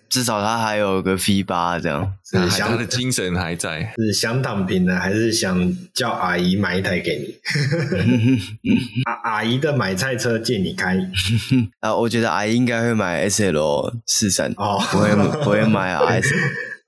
[0.07, 3.91] 至少他还有个 V 八这样， 是想他的精神还在。
[3.97, 7.35] 是想躺平呢，还是想叫阿姨买一台给你？
[9.05, 10.95] 阿阿姨的买菜车借你开？
[11.79, 16.31] 啊，我觉得阿姨应该会买 S L 四三哦，不会不会买 S。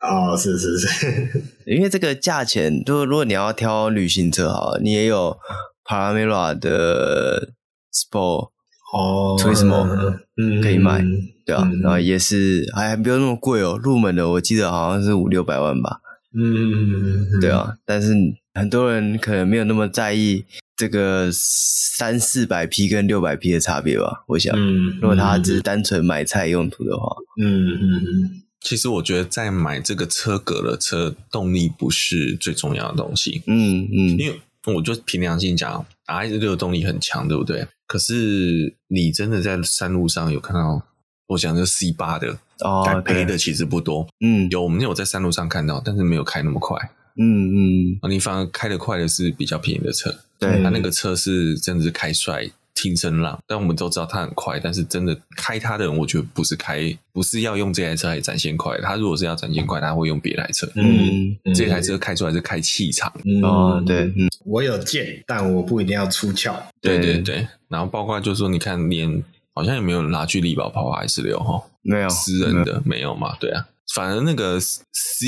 [0.02, 5.36] 哦，是是是，因为这个价钱，就如果你要挑旅行车哈，你也有
[5.84, 7.50] Panamera 的
[7.92, 8.52] Sport
[8.94, 11.04] 哦，Turismo 嗯，可以买，
[11.46, 16.02] 对啊，嗯、然后也是还还不用那么贵哦，入门的我记得好像是五六百万吧，
[16.34, 18.14] 嗯，对啊，但是
[18.54, 20.44] 很多人可能没有那么在意
[20.76, 28.42] 这个三四百 P 跟六百 P 的差别吧，我想，嗯，如果他只是单纯买菜用途的话，嗯嗯嗯。
[28.62, 33.42] 其实我觉得在买这个车格的车，动力不是最重要的东西。
[33.48, 34.38] 嗯嗯，因为
[34.76, 37.66] 我就凭良心讲，RS6 的动力很强，对不对？
[37.90, 40.84] 可是你真的在山路上有看到，
[41.26, 44.08] 我讲的 C 八的哦，该赔的其实不多。
[44.20, 46.78] 嗯，有我们有在山路上看到，但是没有开那么快。
[47.18, 50.16] 嗯嗯，你反而开得快的是比较便宜的车。
[50.38, 52.48] 对，他那个车是真的是开帅。
[52.82, 58.80] 听声浪，但我们都知道它很快，但是真的开它的人，我觉得不是开，不是要用这台车来展现快。
[58.80, 60.66] 他如果是要展现快，他会用别台车。
[60.76, 63.12] 嗯，这台车开出来是开气场。
[63.26, 66.56] 嗯、哦，对，嗯，我有剑，但我不一定要出鞘。
[66.80, 69.22] 对对对，然后包括就是说，你看，连
[69.54, 73.36] 好像也没有拿去力宝跑 S 六哈，没有私人的没有嘛？
[73.42, 75.28] 对啊，反而那个 C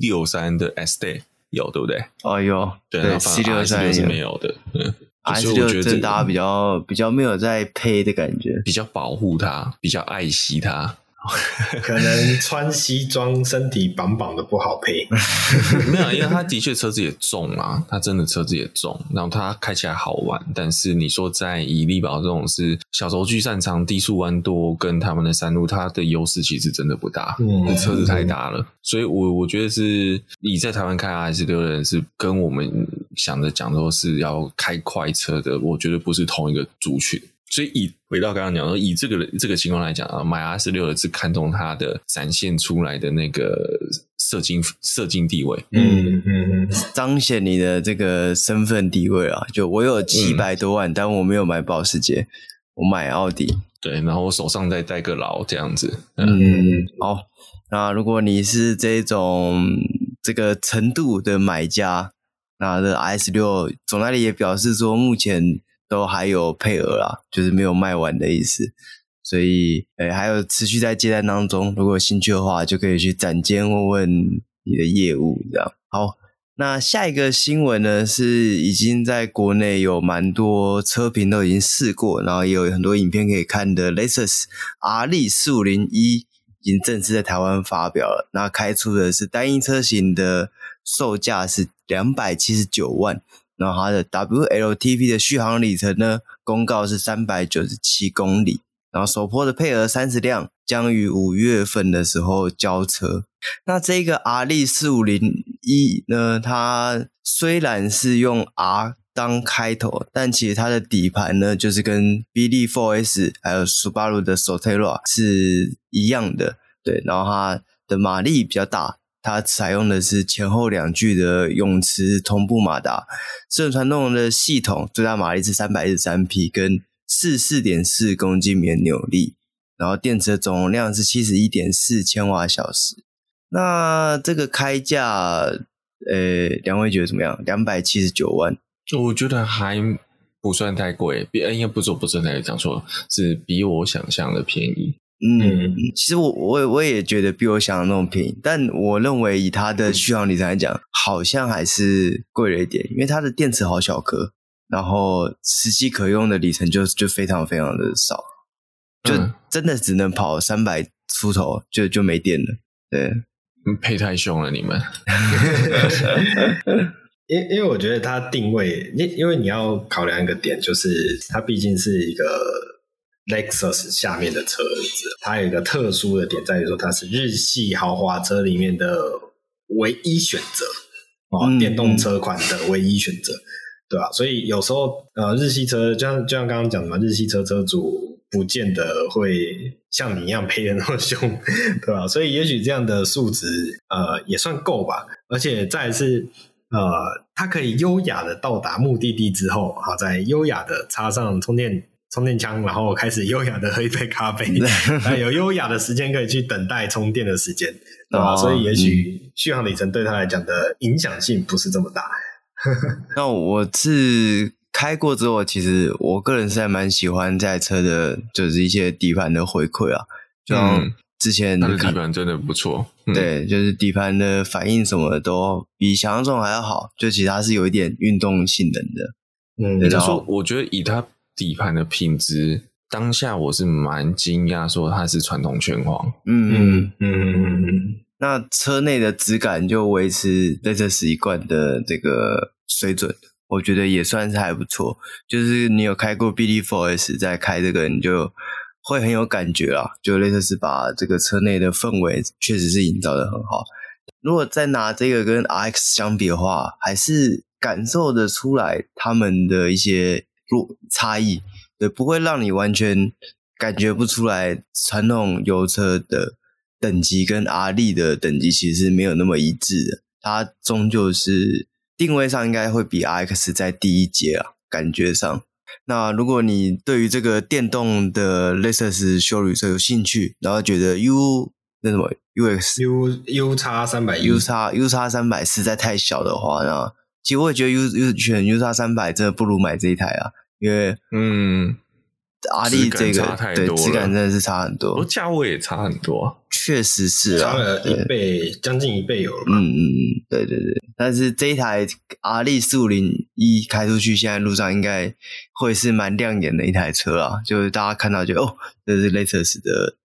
[0.00, 2.04] 六三的 S Day 有，对不对？
[2.24, 4.92] 哦，有，对，C 六三是没有的，嗯。
[5.22, 10.96] 还是我觉得大家比较比较没有在配的感觉，比较保护他，比较爱惜它。
[11.82, 15.06] 可能穿西装，身体绑绑的不好配。
[15.90, 20.40] 没有，因为他的确车子也重啊，他真的车子也重，然后他开起来好玩。
[20.54, 28.58] 但是你说在以力宝这种是小轴距擅长低速弯多，跟他们的山路，它的优势其实真的不大，嗯，车子太大了。
[28.60, 37.22] 嗯、所以我我觉得是你在台湾开 R S 六的人是跟我们想着讲说是要开快车的，我觉得不是同一个族群。
[37.54, 43.78] 所以以回到刚刚讲说，以这个这个情况来讲啊，买 RS6 的是看中它的展现出来的那个
[44.18, 49.46] 社经社经地位，嗯嗯嗯，彰显你的这个身份地位啊。
[49.52, 52.26] 就我有七百多万，嗯、但我没有买保时捷，
[52.72, 53.54] 我买奥迪。
[53.82, 55.98] 对，然后我手上再带个劳这样子。
[56.16, 57.18] 嗯，嗯好。
[57.70, 59.66] 那如果你是这种
[60.22, 62.12] 这个程度的买家，
[62.58, 65.60] 那这 RS6 总代理也表示说，目前。
[65.92, 68.72] 都还有配额啦，就是没有卖完的意思，
[69.22, 71.74] 所以诶还有持续在接单当中。
[71.76, 74.10] 如果有兴趣的话，就可以去展间问问
[74.64, 75.70] 你的业务，这样。
[75.90, 76.16] 好，
[76.56, 83.92] 那下一个新闻呢，是已经在国内有蛮多车评都已经试过，然后也有很多影片可以看的。
[83.92, 84.44] Lexus
[84.80, 86.26] RLift 四五零一
[86.62, 90.50] 已经正式在台湾发表了，那开出的是单一车型的
[90.82, 93.20] 售价是两百七十九万。
[93.56, 98.60] 然后它的 WLTP 的续航里程呢，公告是三百九十七公里。
[98.90, 103.24] 然后首波的配额三十辆，将于五月份的时候交车。
[103.64, 105.18] 那这个 RLift 四五零
[105.62, 116.58] 一呢，它虽然是用 R 当开头，但其实它的底盘呢，就是跟 BD 4S 还有 Subaru 的 Solterra 是一样的。
[116.84, 118.98] 对，然后它的马力比较大。
[119.22, 123.06] 它采用的是前后两具的永磁同步马达，
[123.48, 129.36] 四轮传动的系统，最大马力是三百一十三匹，跟四四点四公斤米的扭力，
[129.76, 132.96] 然后电池的总容量是七十一点四千瓦小时。
[133.50, 135.52] 那这个开价，
[136.10, 137.40] 呃，两位觉得怎么样？
[137.44, 138.56] 两百七十九万，
[138.98, 139.76] 我觉得还
[140.40, 144.96] 不算太贵，比应该不是，不是太讲错了，是比我想象的便宜。
[145.24, 145.38] 嗯，
[145.94, 154.32] 其实我我我也觉得比我想的那种便宜，但我认为以它的续航里程来讲，好像还是贵了一点，因为它的电池好小颗，
[154.68, 158.20] 然后实际可用的里程就就非常非常的少，
[159.04, 159.14] 就
[159.48, 162.46] 真的只能跑三百出头就就没电了。
[162.90, 163.12] 对，
[163.80, 164.76] 配太凶了你们，
[167.28, 170.88] 因因为我觉得它定位，因因为你要考量一个点，就是
[171.28, 172.24] 它毕竟是一个。
[173.26, 179.00] Lexus 下面的车子，它有一个特殊的点在于说，它是日系豪华车里面的
[179.68, 180.66] 唯一选择
[181.30, 183.32] 哦，嗯、电动车款的唯一选择，
[183.88, 184.10] 对吧？
[184.12, 191.20] 所以有时候呃，日系车就像就像刚刚讲的嘛，日系车车主不见得会像你一样赔的那么凶，
[191.86, 192.08] 对吧？
[192.08, 193.46] 所以也许这样的数值
[193.88, 196.26] 呃也算够吧，而且再来是
[196.70, 196.90] 呃，
[197.36, 201.86] 它可以优雅的到达目的地之后，好，再优雅的插上充电。
[202.12, 204.46] 充电枪，然后开始优雅的喝一杯咖啡，
[205.18, 207.72] 有优雅的时间可以去等待充电的时间，
[208.10, 208.34] 对吧？
[208.34, 212.02] 哦、所以也许续航里程对他来讲的影响性不是这么大。
[213.16, 220.04] 那我是开过之后，其实我个人是还蛮喜欢这台车的，就是一些底盘的回馈啊，
[220.44, 220.54] 就
[221.18, 229.14] 之前的底盘真的不错，嗯、对，就是底盘的反应什么的都比想象中还要好，就其实它是有一点运动性能的。
[229.62, 231.04] 嗯，就是说我觉得以它
[231.34, 236.12] 底盘的品质，当下我是蛮惊讶，说它是传统圈黄。
[236.26, 237.94] 嗯嗯嗯嗯嗯。
[238.18, 243.12] 那车内的质感就维持雷克萨斯一贯的这个水准，
[243.48, 244.96] 我觉得也算是还不错。
[245.26, 248.32] 就是你有开过 BD4S，再开这个，你就
[248.84, 249.90] 会很有感觉啊。
[250.02, 253.64] 就雷克萨斯把这个车内的氛围确实是营造的很好。
[254.20, 261.42] 如果再拿这个跟 RX 相比的话，还是感受得出来他们的一些弱差异，
[261.78, 263.10] 对，不会让你完全
[263.58, 266.34] 感觉不出来传统油车的。
[266.82, 275.44] 等级跟阿力的等级其实没有那么一致的，它终究是定位上应该会比 RX 在低一阶啊，感觉上。
[275.84, 286.92] 那如果你对于这个电动的 Lexus 休旅车有兴趣，然后觉得 U 那什么 UX U U 叉三百 U 叉 U 叉三百实在太小的话，那
[287.22, 290.32] 其实我也觉得 U U 选 U 叉三百真的不如买这一台啊，
[290.62, 291.76] 因为嗯。
[292.52, 299.44] 阿力这个对质感真的是差很多，价位也差很多，确实是啊，差了一倍，将近一倍有了。
[299.46, 300.74] 嗯嗯嗯，对对对。
[300.96, 301.86] 但是这一台
[302.22, 305.14] 阿力四五零一开出去，现在路上应该
[305.52, 309.98] 会是蛮亮眼的一台车啊，就是大家看到就哦，这是 Lexus 的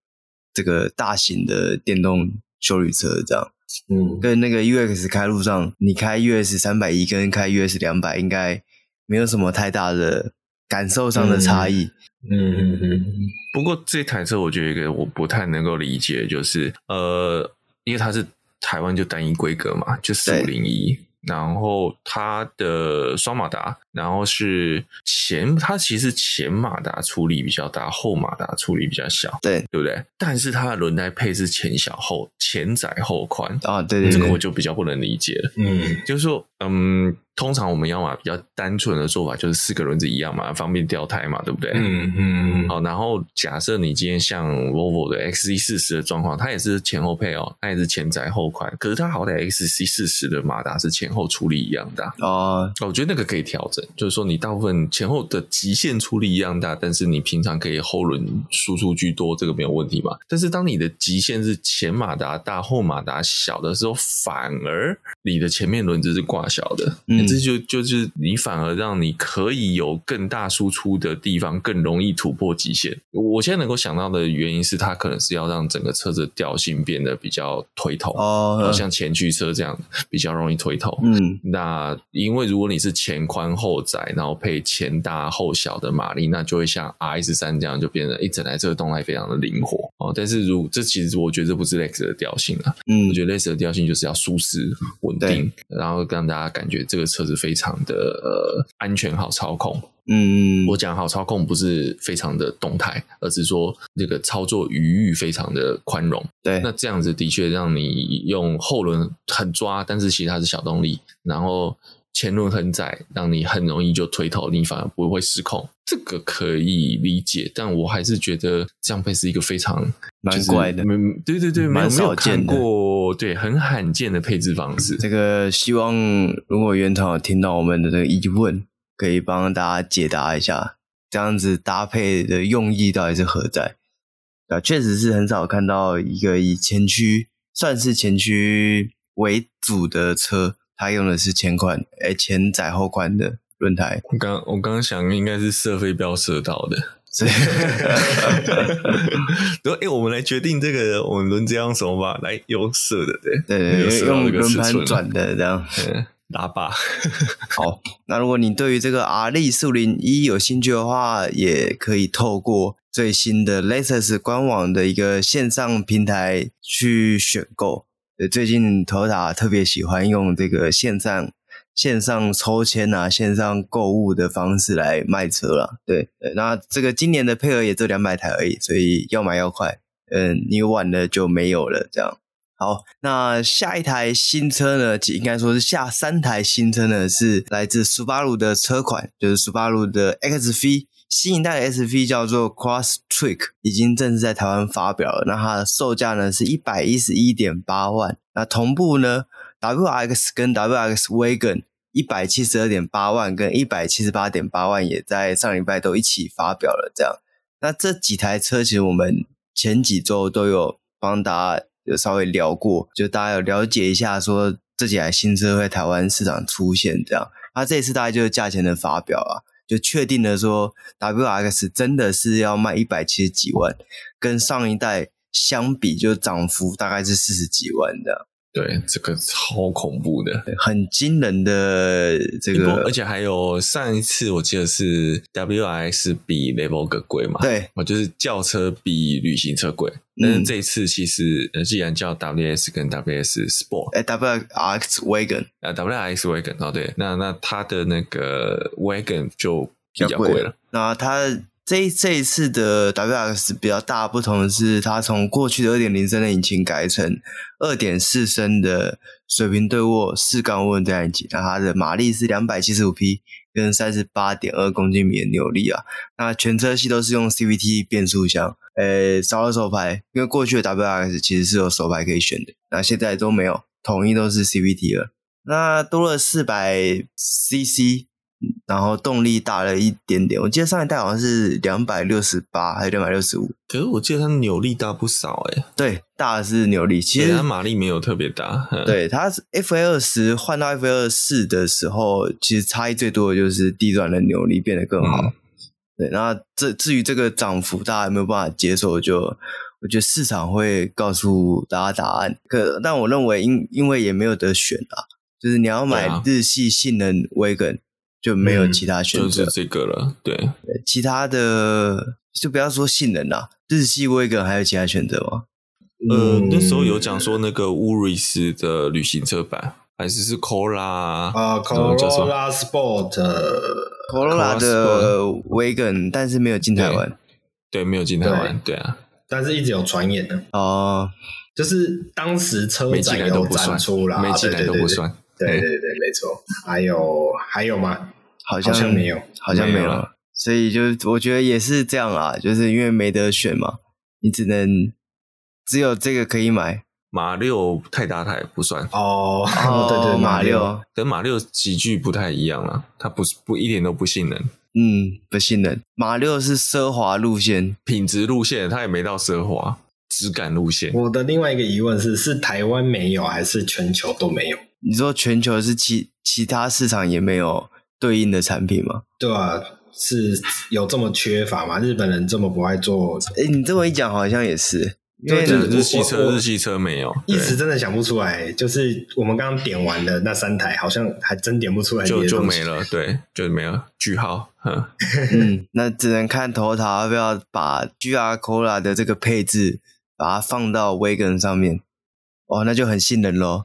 [0.53, 3.51] 这个大型的电动修理车这样。
[3.89, 8.62] 嗯，跟那个 UX 开路上，你开 US 三百一跟开 US 两百应该
[9.08, 10.34] 没有什么太大的
[10.68, 11.89] 感受上的差异。
[12.30, 13.05] 嗯嗯嗯嗯，
[13.53, 17.49] 不过这台车我觉得一个我不太能够理解，就是呃，
[17.84, 18.26] 因为它是
[18.59, 23.78] 台湾就单一规格嘛，就四五零一，然后它的双马达。
[23.98, 30.02] 然后是前，它其实前马达出力比较大，后马达出力比较小，对对不对？
[30.18, 35.52] 但是它的轮胎配置前小后前窄后宽啊，对对，对，这个我就比较不能理解了。
[35.58, 41.72] 嗯，就是说，嗯，通常我们要嘛比较单纯的做法就是四个轮子一样嘛，方便掉胎嘛，对不对？
[41.74, 42.70] 嗯嗯。
[42.70, 53.86] 好，然后假设你今天像 Volvo 的 XC 四十的状况，它也是前后配哦，它也是前窄后宽，可是它好歹 XC 四十的马达是前后出力一样的啊，我觉得那个可以调整。
[53.96, 60.18] 就是说，你大部分前后的极限出力一样大，但是你平常可以后轮输出居多，这个没有问题嘛？
[60.28, 73.00] 但是当你的极限是前马达大、后马达小的时候，反而你的前面轮子是挂小的，嗯，这就就是你反而让你可以有更大输出的地方，更容易突破极限。
[73.12, 79.78] 我现在能够想到的原因是，它可能是要让整个车子的调性变得比较推头，哦，像前驱车这样
[80.10, 80.98] 比较容易推头。
[81.04, 90.12] 嗯，那因为如果你是前宽后窄，然后配前大后小的马力，那就会像 RS 三这样，就变成一整台车动态非常的灵活哦。
[90.16, 94.70] 但是如这其实我觉得这不是 Lexus 的调性啊，嗯，我觉得 Lexus 的调性就是要舒适
[95.02, 99.82] 稳定，然后让大家感觉这个车子非常的呃安全好操控。
[100.10, 106.26] 嗯，我讲好操控不是非常的动态，而是说这个操作余裕非常的宽容。
[106.42, 111.76] 对，那这样子的确让你用后轮很抓，但是其实它是小动力，然后。
[112.18, 115.70] 前轮很窄，让你很容易就推头，你反而不会失控。
[115.86, 120.84] 这个可以理解，但我还是觉得这样配是一个非常蛮怪的。
[121.24, 124.97] 对对对，蛮少见过，对，很罕见的配置方式。
[124.97, 125.93] 这个希望
[126.47, 128.65] 如果原厂有听到我们的这个疑问，
[128.95, 130.78] 可以帮大家解答一下，
[131.11, 133.76] 这样子搭配的用意到底是何在？
[134.47, 140.55] 啊，确实是很少看到一个以前驱算是前驱为主的车。
[140.78, 144.00] 他用的是前宽，哎，前窄后宽的轮胎。
[144.12, 146.78] 我刚我刚刚想，应该是射飞镖射到的。
[149.64, 152.20] 对，哎，我们来决定这个，我们轮子要用什么吧？
[152.22, 155.66] 来，用射的，对，对对，用轮盘转的这样，
[156.30, 156.70] 喇叭。
[157.50, 167.87] 好，那如果你对于这个 R 力四五零一有兴趣的话，也可以透过最新的 Lexus 官网的一个线上平台去选购。
[168.32, 171.32] 最近 Toyota 特别喜欢用这个线上
[171.76, 175.80] 线上抽签啊、线上购物的方式来卖车了。
[175.86, 179.80] 对，那这个今年的配额也就两百台而已，所以要买要快。
[180.09, 181.88] 嗯，你晚了就没有了。
[181.91, 182.18] 这样
[182.55, 184.97] 好，那下一台新车呢？
[185.13, 195.24] 应该说是下三台新车呢，是来自 Subaru 的车款，就是 Subaru 的 XV 新一代的 SV 叫做 Cross Trick，已经正式在台湾发表了。
[195.26, 198.18] 那它的售价呢是一百一十一点八万。
[198.34, 199.26] 那同步呢
[199.62, 206.91] ，Wx 跟 Wx Wagon 一百七十二点八万跟一百七十八点八万也在上礼拜都一起发表了。
[206.93, 207.14] 这样，
[207.62, 217.32] 那这几台车其实我们前几周都有帮大家有稍微聊过，就大家有了解一下说这几台新车会台湾市场出现这样。
[217.55, 223.76] 那这一次大概就是价钱的发表啊，就确定了说 W X 真的是要卖一百七十几万，
[224.18, 228.28] 跟上一代相比就涨幅大概是四十几万的。
[228.58, 237.39] 对，这个超恐怖的，很惊人的这个，而且还有上一次我记得是 W I X 比雷 e 格贵嘛？
[237.41, 239.91] 对，我就是轿车比旅行车贵。
[240.20, 250.55] 但是这一次其实，呃，既然叫 WS 跟 WS Sport，哎，WRX Wagon 啊，WRX Wagon 哦，对，那那它的那个 Wagon 就比较贵了。
[250.72, 251.20] 那它。
[251.68, 257.20] 这这一次的 W X 比较大不同的是，它从过去的二点零升的引擎改成
[257.59, 263.22] 二点四升的水平对卧四缸涡轮增压引擎，那它的马力是两百七十五匹，
[263.53, 265.84] 跟三十八点二公斤米的扭力啊。
[266.18, 275.09] 那全车系都是用 CVT 变速箱，呃，少了手排，因为过去的 W X 其实是有手排可以选的，那现在都没有，统一都是 CVT 了。
[275.43, 278.07] 那多了四百 CC。
[278.68, 288.68] 然后动力大了一点点，我记得上一代好像是两百六十八还是两百六十五，可是我记得它扭力大不少诶、欸、对，大的是扭力，其实它马力没有特别大。
[288.86, 295.24] 对，它 FA 二十换到 FA 二四的时候，其实差异最多的就是低转的扭力变得更好。
[295.24, 295.34] 嗯、
[295.98, 299.02] 对，然后这至于这个涨幅，大家有没有办法接受？
[299.02, 299.22] 就
[299.82, 302.38] 我觉得市场会告诉大家答案。
[302.48, 305.10] 可但我认为因因为也没有得选啊，
[305.40, 307.80] 就是你要买日系性能 Wagon。
[308.22, 310.15] 就没有其他选择，嗯，就是这个了。
[310.24, 310.49] 对，对
[310.86, 315.43] 其他的就不要说性能啦，日系 Wagon 还有其他选择吗？
[316.09, 327.18] 呃，那时候有讲说那个乌瑞斯的旅行车版，还是是 Corolla 啊，Corolla Sport，Corolla 的 Wagon，但是没有进台湾，
[327.72, 328.97] 对，没有进台湾，对啊，
[329.28, 331.09] 但是一直有传言的哦，
[331.55, 335.11] 就是当时车展有展出啦，没进来都不算。
[335.40, 336.44] 对对对，没错。
[336.66, 338.14] 还有还有吗？
[338.46, 339.86] 好像，好像没有，好像没有。
[339.88, 340.82] 了，所以就
[341.12, 343.80] 我觉得也是这样啊，就是因为没得选嘛，
[344.22, 344.92] 你只能
[345.66, 346.84] 只有这个可以买。
[347.10, 354.38] 马六太大台不算哦，哦 对对，马六跟马六几句不太一样了，它不是不一点都不信任，
[354.74, 355.82] 嗯，不信任。
[355.96, 359.80] 马六是奢华路线，品质路线，它也没到奢华，
[360.10, 360.92] 质感路线。
[360.94, 364.58] 我的另外一个疑问是：是台湾没有，还是全球都没有？
[364.80, 367.70] 你说全球是其其他市场也没有
[368.00, 369.04] 对应的产品吗？
[369.18, 369.62] 对啊，
[369.92, 371.80] 是有这么缺乏吗？
[371.80, 373.20] 日本人这么不爱做？
[373.36, 378.52] 哎，你这么一讲，好像也是，因为日系车日系车没有，一时真的想不出来。
[378.52, 384.52] 就是我们刚刚点完的那三台，好像还真点不出来，就就没了，对，就没了句号。
[385.32, 389.80] 嗯，那只能看 Toyota 要不要把 GR Corolla 的这个配置
[390.16, 391.80] 把它放到 Wagon 上面，
[392.46, 393.64] 哦，那就很信任喽。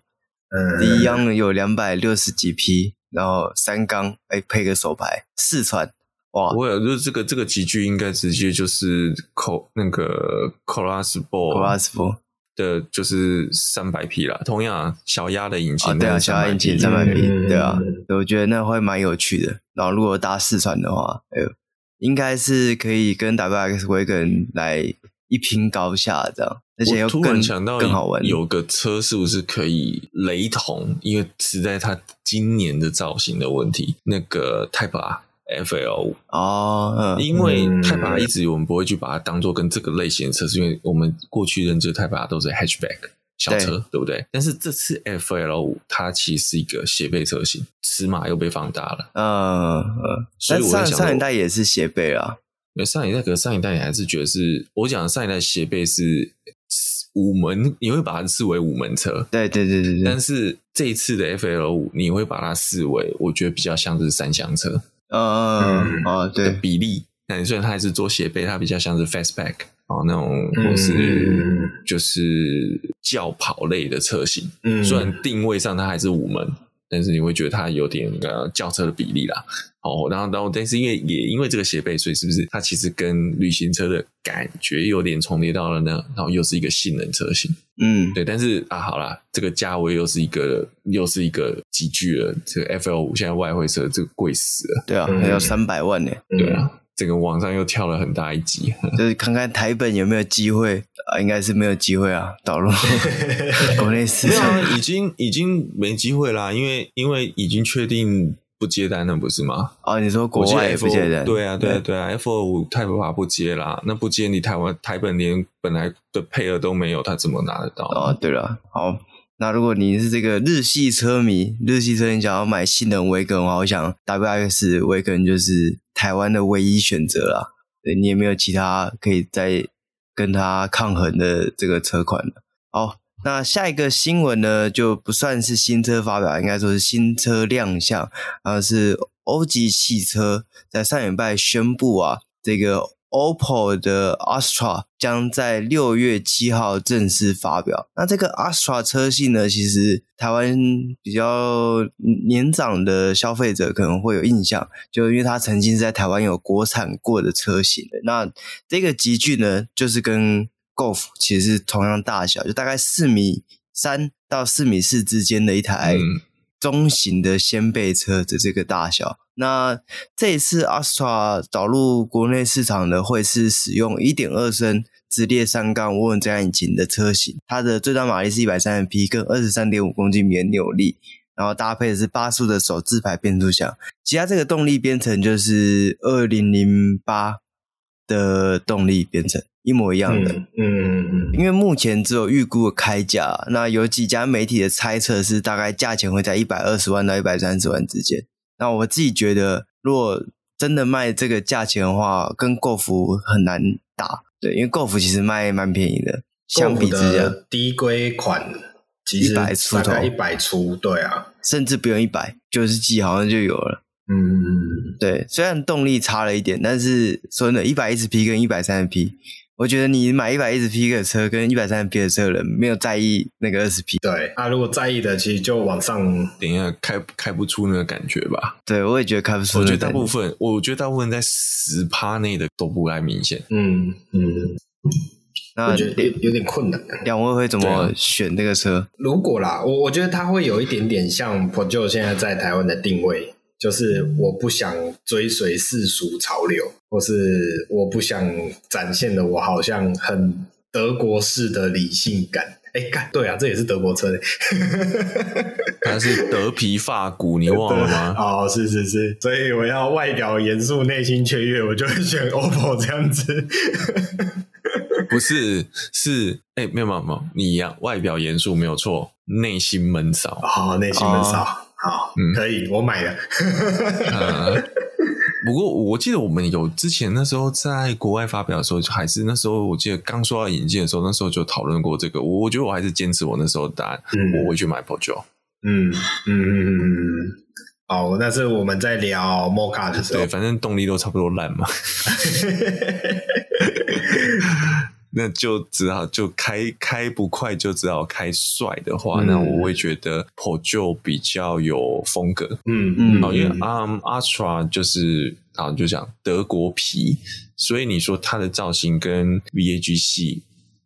[0.79, 5.93] 第一样有两百六十几匹，然后三缸，哎，配个手排，四传，
[6.33, 6.51] 哇！
[6.53, 12.17] 我有，就是这个这个级距应该直接就是扣那个 Corolla Sport，Corolla Sport
[12.55, 14.41] 的，就是三百匹啦。
[14.45, 17.79] 同样小鸭的引擎，对啊，小鸭引擎三百匹，对啊，
[18.09, 19.61] 我觉得那会蛮有趣的。
[19.75, 21.51] 然后如果搭四传的话，哎呦，
[21.99, 24.95] 应该是可以跟 WRX Wagon 来
[25.33, 26.63] 一拼高下这样。
[26.79, 30.97] 而且又更突然想到更好玩，有个车是不是可以雷同？
[31.01, 35.21] 因为实在它今年的造型的问题，那个 Type R
[35.59, 42.99] F L 五哦，嗯、因为 Type R 一直我们不会去把它当做跟这个类型的车，是因为我们过去认知 Type R 都是 Hatchback
[43.39, 44.27] 小车，对，对不对？
[44.33, 52.37] 但是这次 F L 五它其实是一个斜背车型，尺码又被放大了，嗯嗯，所以我上上一代也是斜背啊，
[52.85, 56.33] 上一代可上一代你还是觉得是我讲的上一代斜背是。
[57.15, 60.03] 五门你会把它视为五门车，对对对对对。
[60.03, 67.05] 但是这一次的 FL 五你会把它视为，我觉得比较像是三厢车，嗯嗯哦对比例。
[67.29, 69.57] 那你虽然它还是做斜背，它比较像是 fastback
[69.89, 74.51] 啊那种，或是就是轿跑类的车型。
[74.63, 76.51] 嗯，虽然定位上它还是五门，
[76.93, 79.43] 但是你会觉得它有点呃轿车的比例啦。
[79.81, 86.05] 哦，然后，然后，但是因为也因为这个斜背，所以是不是它其实跟旅行车的感觉有点重叠到了呢？
[86.15, 87.51] 然后又是一个性能车型，
[87.83, 88.25] 嗯，对。
[88.25, 92.33] 但是啊，好啦，这个价位又是一个又是一个集聚了。
[92.47, 96.13] 这个 FL 五现在外汇车这个贵死了，对啊，还要三百万呢。
[96.29, 96.71] 对啊，
[97.03, 102.71] 整个网上又跳了很大一级， 就是看看台本有没有机会啊，应该是没有机会啊，导入
[103.77, 109.73] 国内市场，已经已经没机会啦，因为因为已经确定不接单了，不是吗？
[109.83, 111.25] 哦，你说国外也不接单？
[111.25, 117.85] 对啊，对啊，对啊，F 二五 Type R 不接啦，那不接你台湾台本连本来的配额都没有，他怎么拿得到？
[117.87, 118.97] 哦，对了，好。
[119.39, 127.55] 那如果你是这个日系车迷，日系车你想要买性能威根，我想 WRX 威根就是台湾的唯一选择啦。
[128.01, 129.67] 你也没有其他可以再
[130.15, 132.43] 跟它抗衡的这个车款了。
[132.71, 138.11] 好，那下一个新闻呢，就不算是新车发表，应该说是新车亮相，
[138.43, 142.83] 然后是欧吉汽车在上礼拜宣布啊，这个。
[143.13, 147.89] OPPO 的 Astra 将在六月七号正式发表。
[147.95, 150.59] 那这个 Astra 车系呢，其实台湾
[151.03, 151.87] 比较
[152.27, 157.85] 年长的消费者可能会有印象，就因为它曾经在台湾有国产过的车型。
[158.05, 158.33] 那
[158.67, 165.97] 这个级距呢，就是跟 Golf 其实是同样大小，就大概四米三到四米四之间的一台
[166.63, 169.19] 中型的掀背车的这个大小。
[169.35, 169.81] 那
[170.15, 180.99] 这一次 Astra 导入国内市场的会是使用一点二升直列三缸涡轮增压引擎的车型，它的最大马力是一百三十匹，跟二十三点五公斤米扭力，
[181.35, 187.39] 然后搭配的是八速的手自排变速箱，其他这个动力编程就是二零零八
[188.07, 190.33] 的动力编程，一模一样的。
[190.33, 191.31] 嗯嗯嗯。
[191.33, 198.25] 因为目前只有预估的开价，那有几家媒体的猜测是大概价钱会在一百二十万到一百三十万之间。
[198.59, 200.25] 那我自己觉得，如果
[200.59, 203.61] 真的卖这个价钱的话，跟 Golf 很难
[203.97, 204.23] 打。
[204.41, 208.53] 对，因为 Golf 其实卖蛮便宜的，相比之下，低规款
[209.05, 209.47] 其实大
[209.83, 213.83] 概一百出，对啊，甚至不用一百，九十几好像就有了。
[214.09, 219.19] 嗯，对，虽然动力差了一点，但是说真的，一百一十匹跟一百三十匹。
[219.57, 223.99] 我觉得你买一百一十匹的车跟一百三十匹的车的人没有在意那个二十匹。
[223.99, 226.03] 对啊，如果在意的，其实就往上，
[226.41, 228.57] 等一下开开不出那个感觉吧。
[228.65, 229.59] 对，我也觉得开不出。
[229.59, 233.43] 我觉得大部分，我觉得大部分在十趴内的都不太明显。
[233.51, 234.23] 嗯嗯，
[235.55, 236.81] 那我觉得有有点困难。
[237.05, 238.89] 两位会怎么选这个车？
[238.97, 243.32] 如果啦，我我觉得它会有一点点像 Peugeot 现在在台湾的定位。
[243.63, 248.29] 就是我不想追随世俗潮流，或是我不想
[248.69, 252.59] 展现的我好像很德国式的理性感。
[252.73, 254.19] 哎，干，对啊，这也是德国车的，
[255.83, 258.17] 它是德皮发骨，你忘了吗？
[258.19, 263.47] 哦，是是是，所以我要外表严肃，内心雀跃，我就会选 OPPO 这样子。
[265.09, 270.41] 不是，是哎，没有没有没有，你一样，外表严肃没有错，内心闷骚。
[270.43, 271.45] 哦，内心闷骚。
[271.45, 271.47] 哦
[271.83, 273.13] 好，嗯，可以，我买了。
[274.13, 274.55] 呃、
[275.45, 282.23] 不过我记得我们有之前那时候在国外发表的时候，还是那时候我记得刚说到引进的时候，那时候就讨论过这个。
[282.23, 285.25] 我我觉得我还是坚持我那时候的答案，嗯、我会去买 Peugeot。
[285.67, 285.95] 嗯嗯
[286.27, 287.33] 嗯嗯嗯。
[287.89, 291.67] 好，那是我们在聊 Mocha 的时候，对，反正动力都差不多烂嘛。
[295.15, 302.59] 那就只好就开开不快，就只好开帅的话，嗯、那我会觉得 Peugeot 比较有风格。
[302.65, 307.19] 嗯嗯，嗯因为 Arm Astra 就是啊，就讲德国皮，
[307.57, 310.43] 所以你说它的造型跟 VAG 系。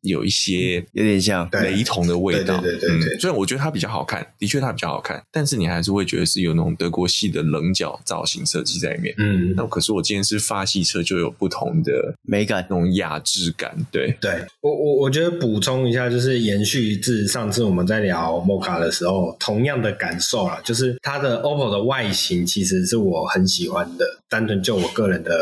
[0.06, 3.18] 有一些有点像雷同的味道，对对对对，对。
[3.18, 9.14] 虽然我觉得它比较好看，的确它比较好看，但是你还是会觉得是有那种德国系的棱角造型设计在里面。
[9.18, 13.76] 嗯，那可是我今天是法系车，就有不同的美感，那种雅致感。
[13.90, 25.32] 对，对我我我觉得补充一下，就是延续至上次我们在聊 Mocha 的时候，同样的感受啦，就是它的 OPPO 的外形其实是我很喜欢的，单纯就我个人的。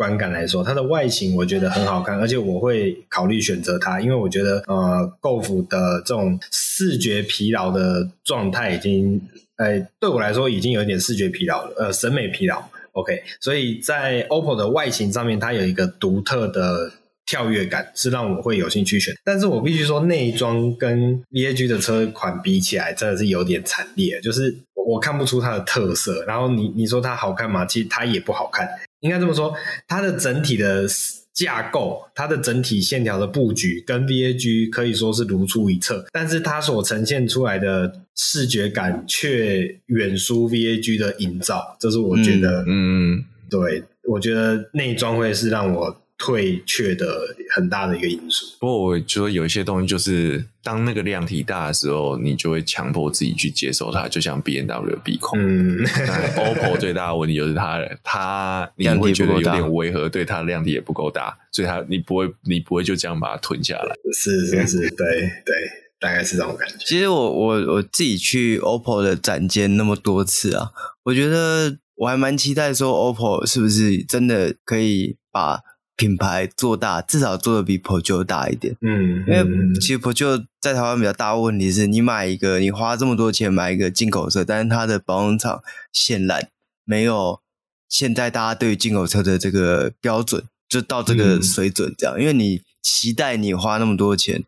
[0.00, 9.20] 观感来说，它的外形我觉得很好看，而且我会考虑选择它，因为我觉得呃，Golf 的这种视觉疲劳的状态已经，
[9.56, 12.62] 呃，对我来说已经有一点视觉疲劳了，呃，审美疲劳。
[12.92, 16.90] OK，所以在 OPPO 的外形上面，它有一个独特的
[17.30, 19.14] 跳跃感，是让我会有兴趣选。
[19.24, 26.24] 但是我必须说，内装跟 VAG 的车款比起来，真的是有点惨烈，就是我看不出它的特色。
[26.24, 27.64] 然后你你说它好看吗？
[27.64, 28.68] 其实它也不好看。
[28.98, 29.54] 应该这么说，
[29.86, 30.88] 它的整体的
[31.32, 48.44] 架构，它的整体线条的布局跟 VAG 可以说是如出一辙，但是它所呈现出来的视觉感却远输 VAG 的营造，这是我觉得，嗯，对，我觉得内装会是让我退却的很大的一个因素。
[48.60, 55.38] 不过我觉得有一些东西就是，当那个量体大的时候，你就会强迫自己去接受它，就像 B N W 的鼻孔。
[55.40, 55.78] 嗯，
[56.36, 63.96] OPPO 最大的问题就是它，它你会觉得有点违和，对它的量体也不够大，所以它你不会你不会就这样把它吞下来。
[64.12, 65.54] 是是是，对对，
[65.98, 66.76] 大概是这种感觉。
[66.84, 70.70] 其实我我我自己去 OPPO 的展间那么多次啊，
[71.04, 75.60] 我觉得我还蛮期待说 OPPO 是不是真的可以把。
[76.00, 78.74] 品牌做大，至少做的比 Peugeot 大一点。
[78.80, 79.44] 嗯，因为
[79.78, 86.48] 其实 Peugeot 在台湾比较大的问题是，你买一个，你花这么多钱买一个进口车，但是它的保养厂显然
[86.86, 87.40] 没有
[87.86, 92.16] 现在大家对于进口车的这个标准，就到这个水准这样。
[92.16, 94.42] 嗯、因为你期待你花那么多钱，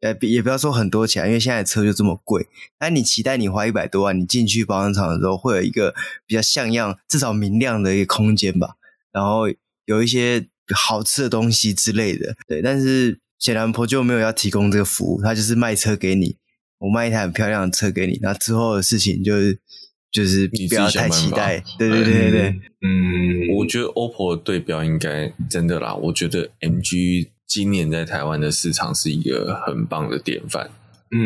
[0.00, 2.46] 呃，也不要说很多钱，因为现在车就这么贵。
[2.78, 5.94] 但你期待你花一百多万，你进去保养厂的时候，会有一个
[6.26, 8.76] 比较像样、至少明亮的一个空间吧。
[9.12, 9.42] 然后
[9.84, 10.48] 有一些。
[10.74, 16.36] 好吃的东西之类的，对，但是显然 Peugeot 没有要提供这个服务，他就是卖车给你，
[16.78, 19.58] 我卖一台很漂亮的车给你，那之后的事情就是
[20.10, 22.30] 就是不要太期待，对对对对。
[22.30, 22.48] 对，
[22.80, 30.70] 嗯，我觉得 OPPO 的对标应该真的啦，我觉得 MG 今年在台湾的市场是一个很棒的典范。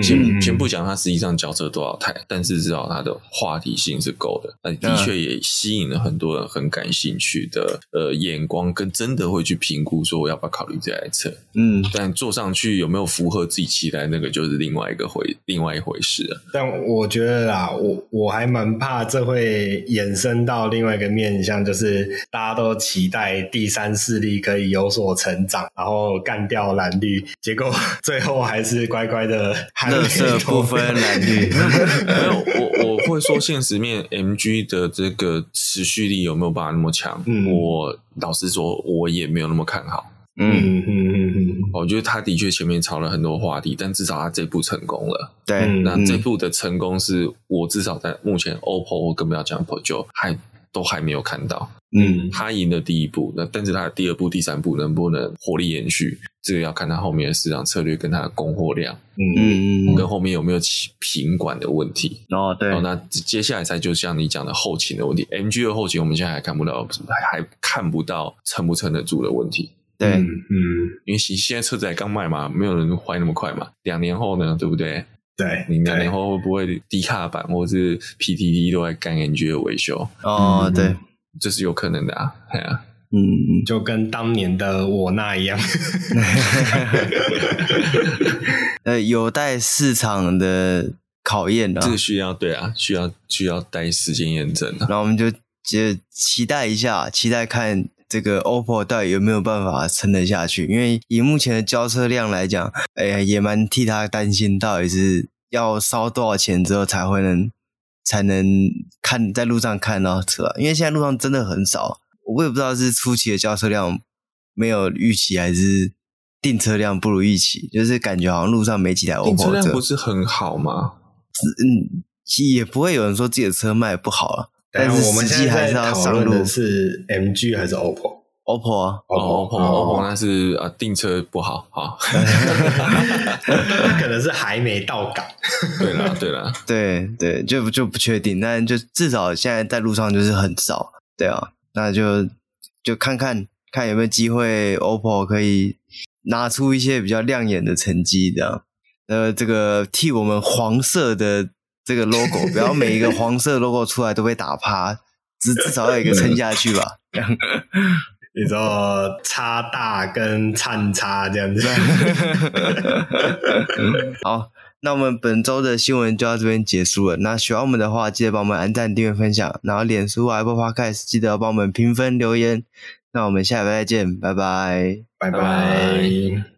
[0.03, 11.32] 先先不讲它实际上交车多少台，但是知道它的话题性是够的，那的确也吸引了很多人很感兴趣的呃眼光，跟真的会去评估说我要不要考虑这台车。
[11.55, 16.41] 嗯，但坐上去有没有符合自己期待，那个就是另外一个回另外一回事了。
[16.53, 27.72] 但我觉得啦，我我还蛮怕这会衍生到另外一个面向，就是大家都期待第三势力可以有所成长，然后干掉蓝绿，结果
[28.03, 29.55] 最后还是乖乖的。
[29.87, 31.51] 颜色不分男女，
[32.07, 37.22] 没有我我会说现实面，MG 的这个持续力有没有办法那么强？
[37.26, 40.11] 嗯、我老实说，我也没有那么看好。
[40.41, 45.33] 嗯嗯嗯嗯，我觉得他的确前面炒了很多话题，但至少他这步成功了。
[45.45, 50.37] 对，那这步的成功是我至少在目前 OPPO 我更不要讲 Peugeot 还
[50.79, 51.68] 都还没有看到。
[51.91, 56.18] 嗯，他赢了第一步，那但是他的第二步、第三步能不能火力延续？
[56.43, 62.20] 这个要看他后面的市场策略跟他的供货量，嗯嗯，跟后面有没有起品管的问题。
[62.31, 62.70] 哦，对。
[62.72, 69.70] 哦，那接下来才就像你讲的后勤的问题，MG 的后勤我们现在还看不到，还还看不到撑不撑得住的问题。
[69.97, 70.26] 对，嗯，
[71.07, 73.66] 因为现现在车子还刚卖嘛，没有人坏那么快嘛。
[73.83, 75.05] 两年后呢，对不对？
[75.39, 80.07] 对，你两年后会不会低卡版或是 PTT 都在干 NG 的维修？
[80.22, 80.95] 哦，对。
[81.41, 82.80] 这是有可能的啊，对啊，
[83.12, 85.57] 嗯，就跟当年的我那一样，
[88.82, 90.91] 呃，有待市场的
[91.22, 94.86] 考验的，这个需要对啊，需要需要待时间验证的。
[94.91, 95.30] 那我们就
[95.62, 100.66] 接着期待一下，期待看这个 OPPO 到底有没有办法撑得下去。
[100.66, 107.50] 因为以目前的交车量来讲，哎呀，也蛮替他担心，到底是要烧多少钱之后才会能。
[108.04, 108.42] 才能
[109.02, 114.00] 看在路上看到车，因为现在路上真的很少，我也不知道是初期的交车量
[114.54, 115.92] 没有预期，还是
[116.40, 119.28] 订车量不如预期，就是感觉好像路上没几台 OPPO 车。
[119.28, 120.94] 订车量不是很好吗？
[121.61, 122.02] 嗯，
[122.54, 124.48] 也不会有人说自己的车卖不好啊。
[124.73, 131.97] 但是我们实际还是要讨论的是 MG 还是 OPPO？OPPO 啊，OPPO，OPPO，那是啊，订车不好啊，
[134.01, 135.25] 可能是还没到港。
[135.79, 142.27] 对啦，对啦， 对对，就就不确定，但就至少现在在路上就是很少，对啊，那就
[142.83, 145.77] 就看看看有没有机会，OPPO 可以
[146.25, 148.62] 拿出一些比较亮眼的成绩，这样，
[149.09, 151.49] 呃，这个替我们黄色的
[151.89, 154.99] 这个 logo， 不要每一个黄色 logo 出来都被打趴，
[155.41, 156.99] 至至少要有一个撑下去吧。
[158.34, 161.66] 你说差大跟灿差这样子，
[164.22, 164.51] 好，
[164.82, 167.16] 那我们本周的新闻就到这边结束了。
[167.16, 172.64] 那喜欢我们的话，记得帮我们按赞、订阅、分享，然后脸书、Apple Podcast 记得帮我们评分、留言。
[173.12, 176.57] 那我们下礼拜再见，拜拜，拜拜。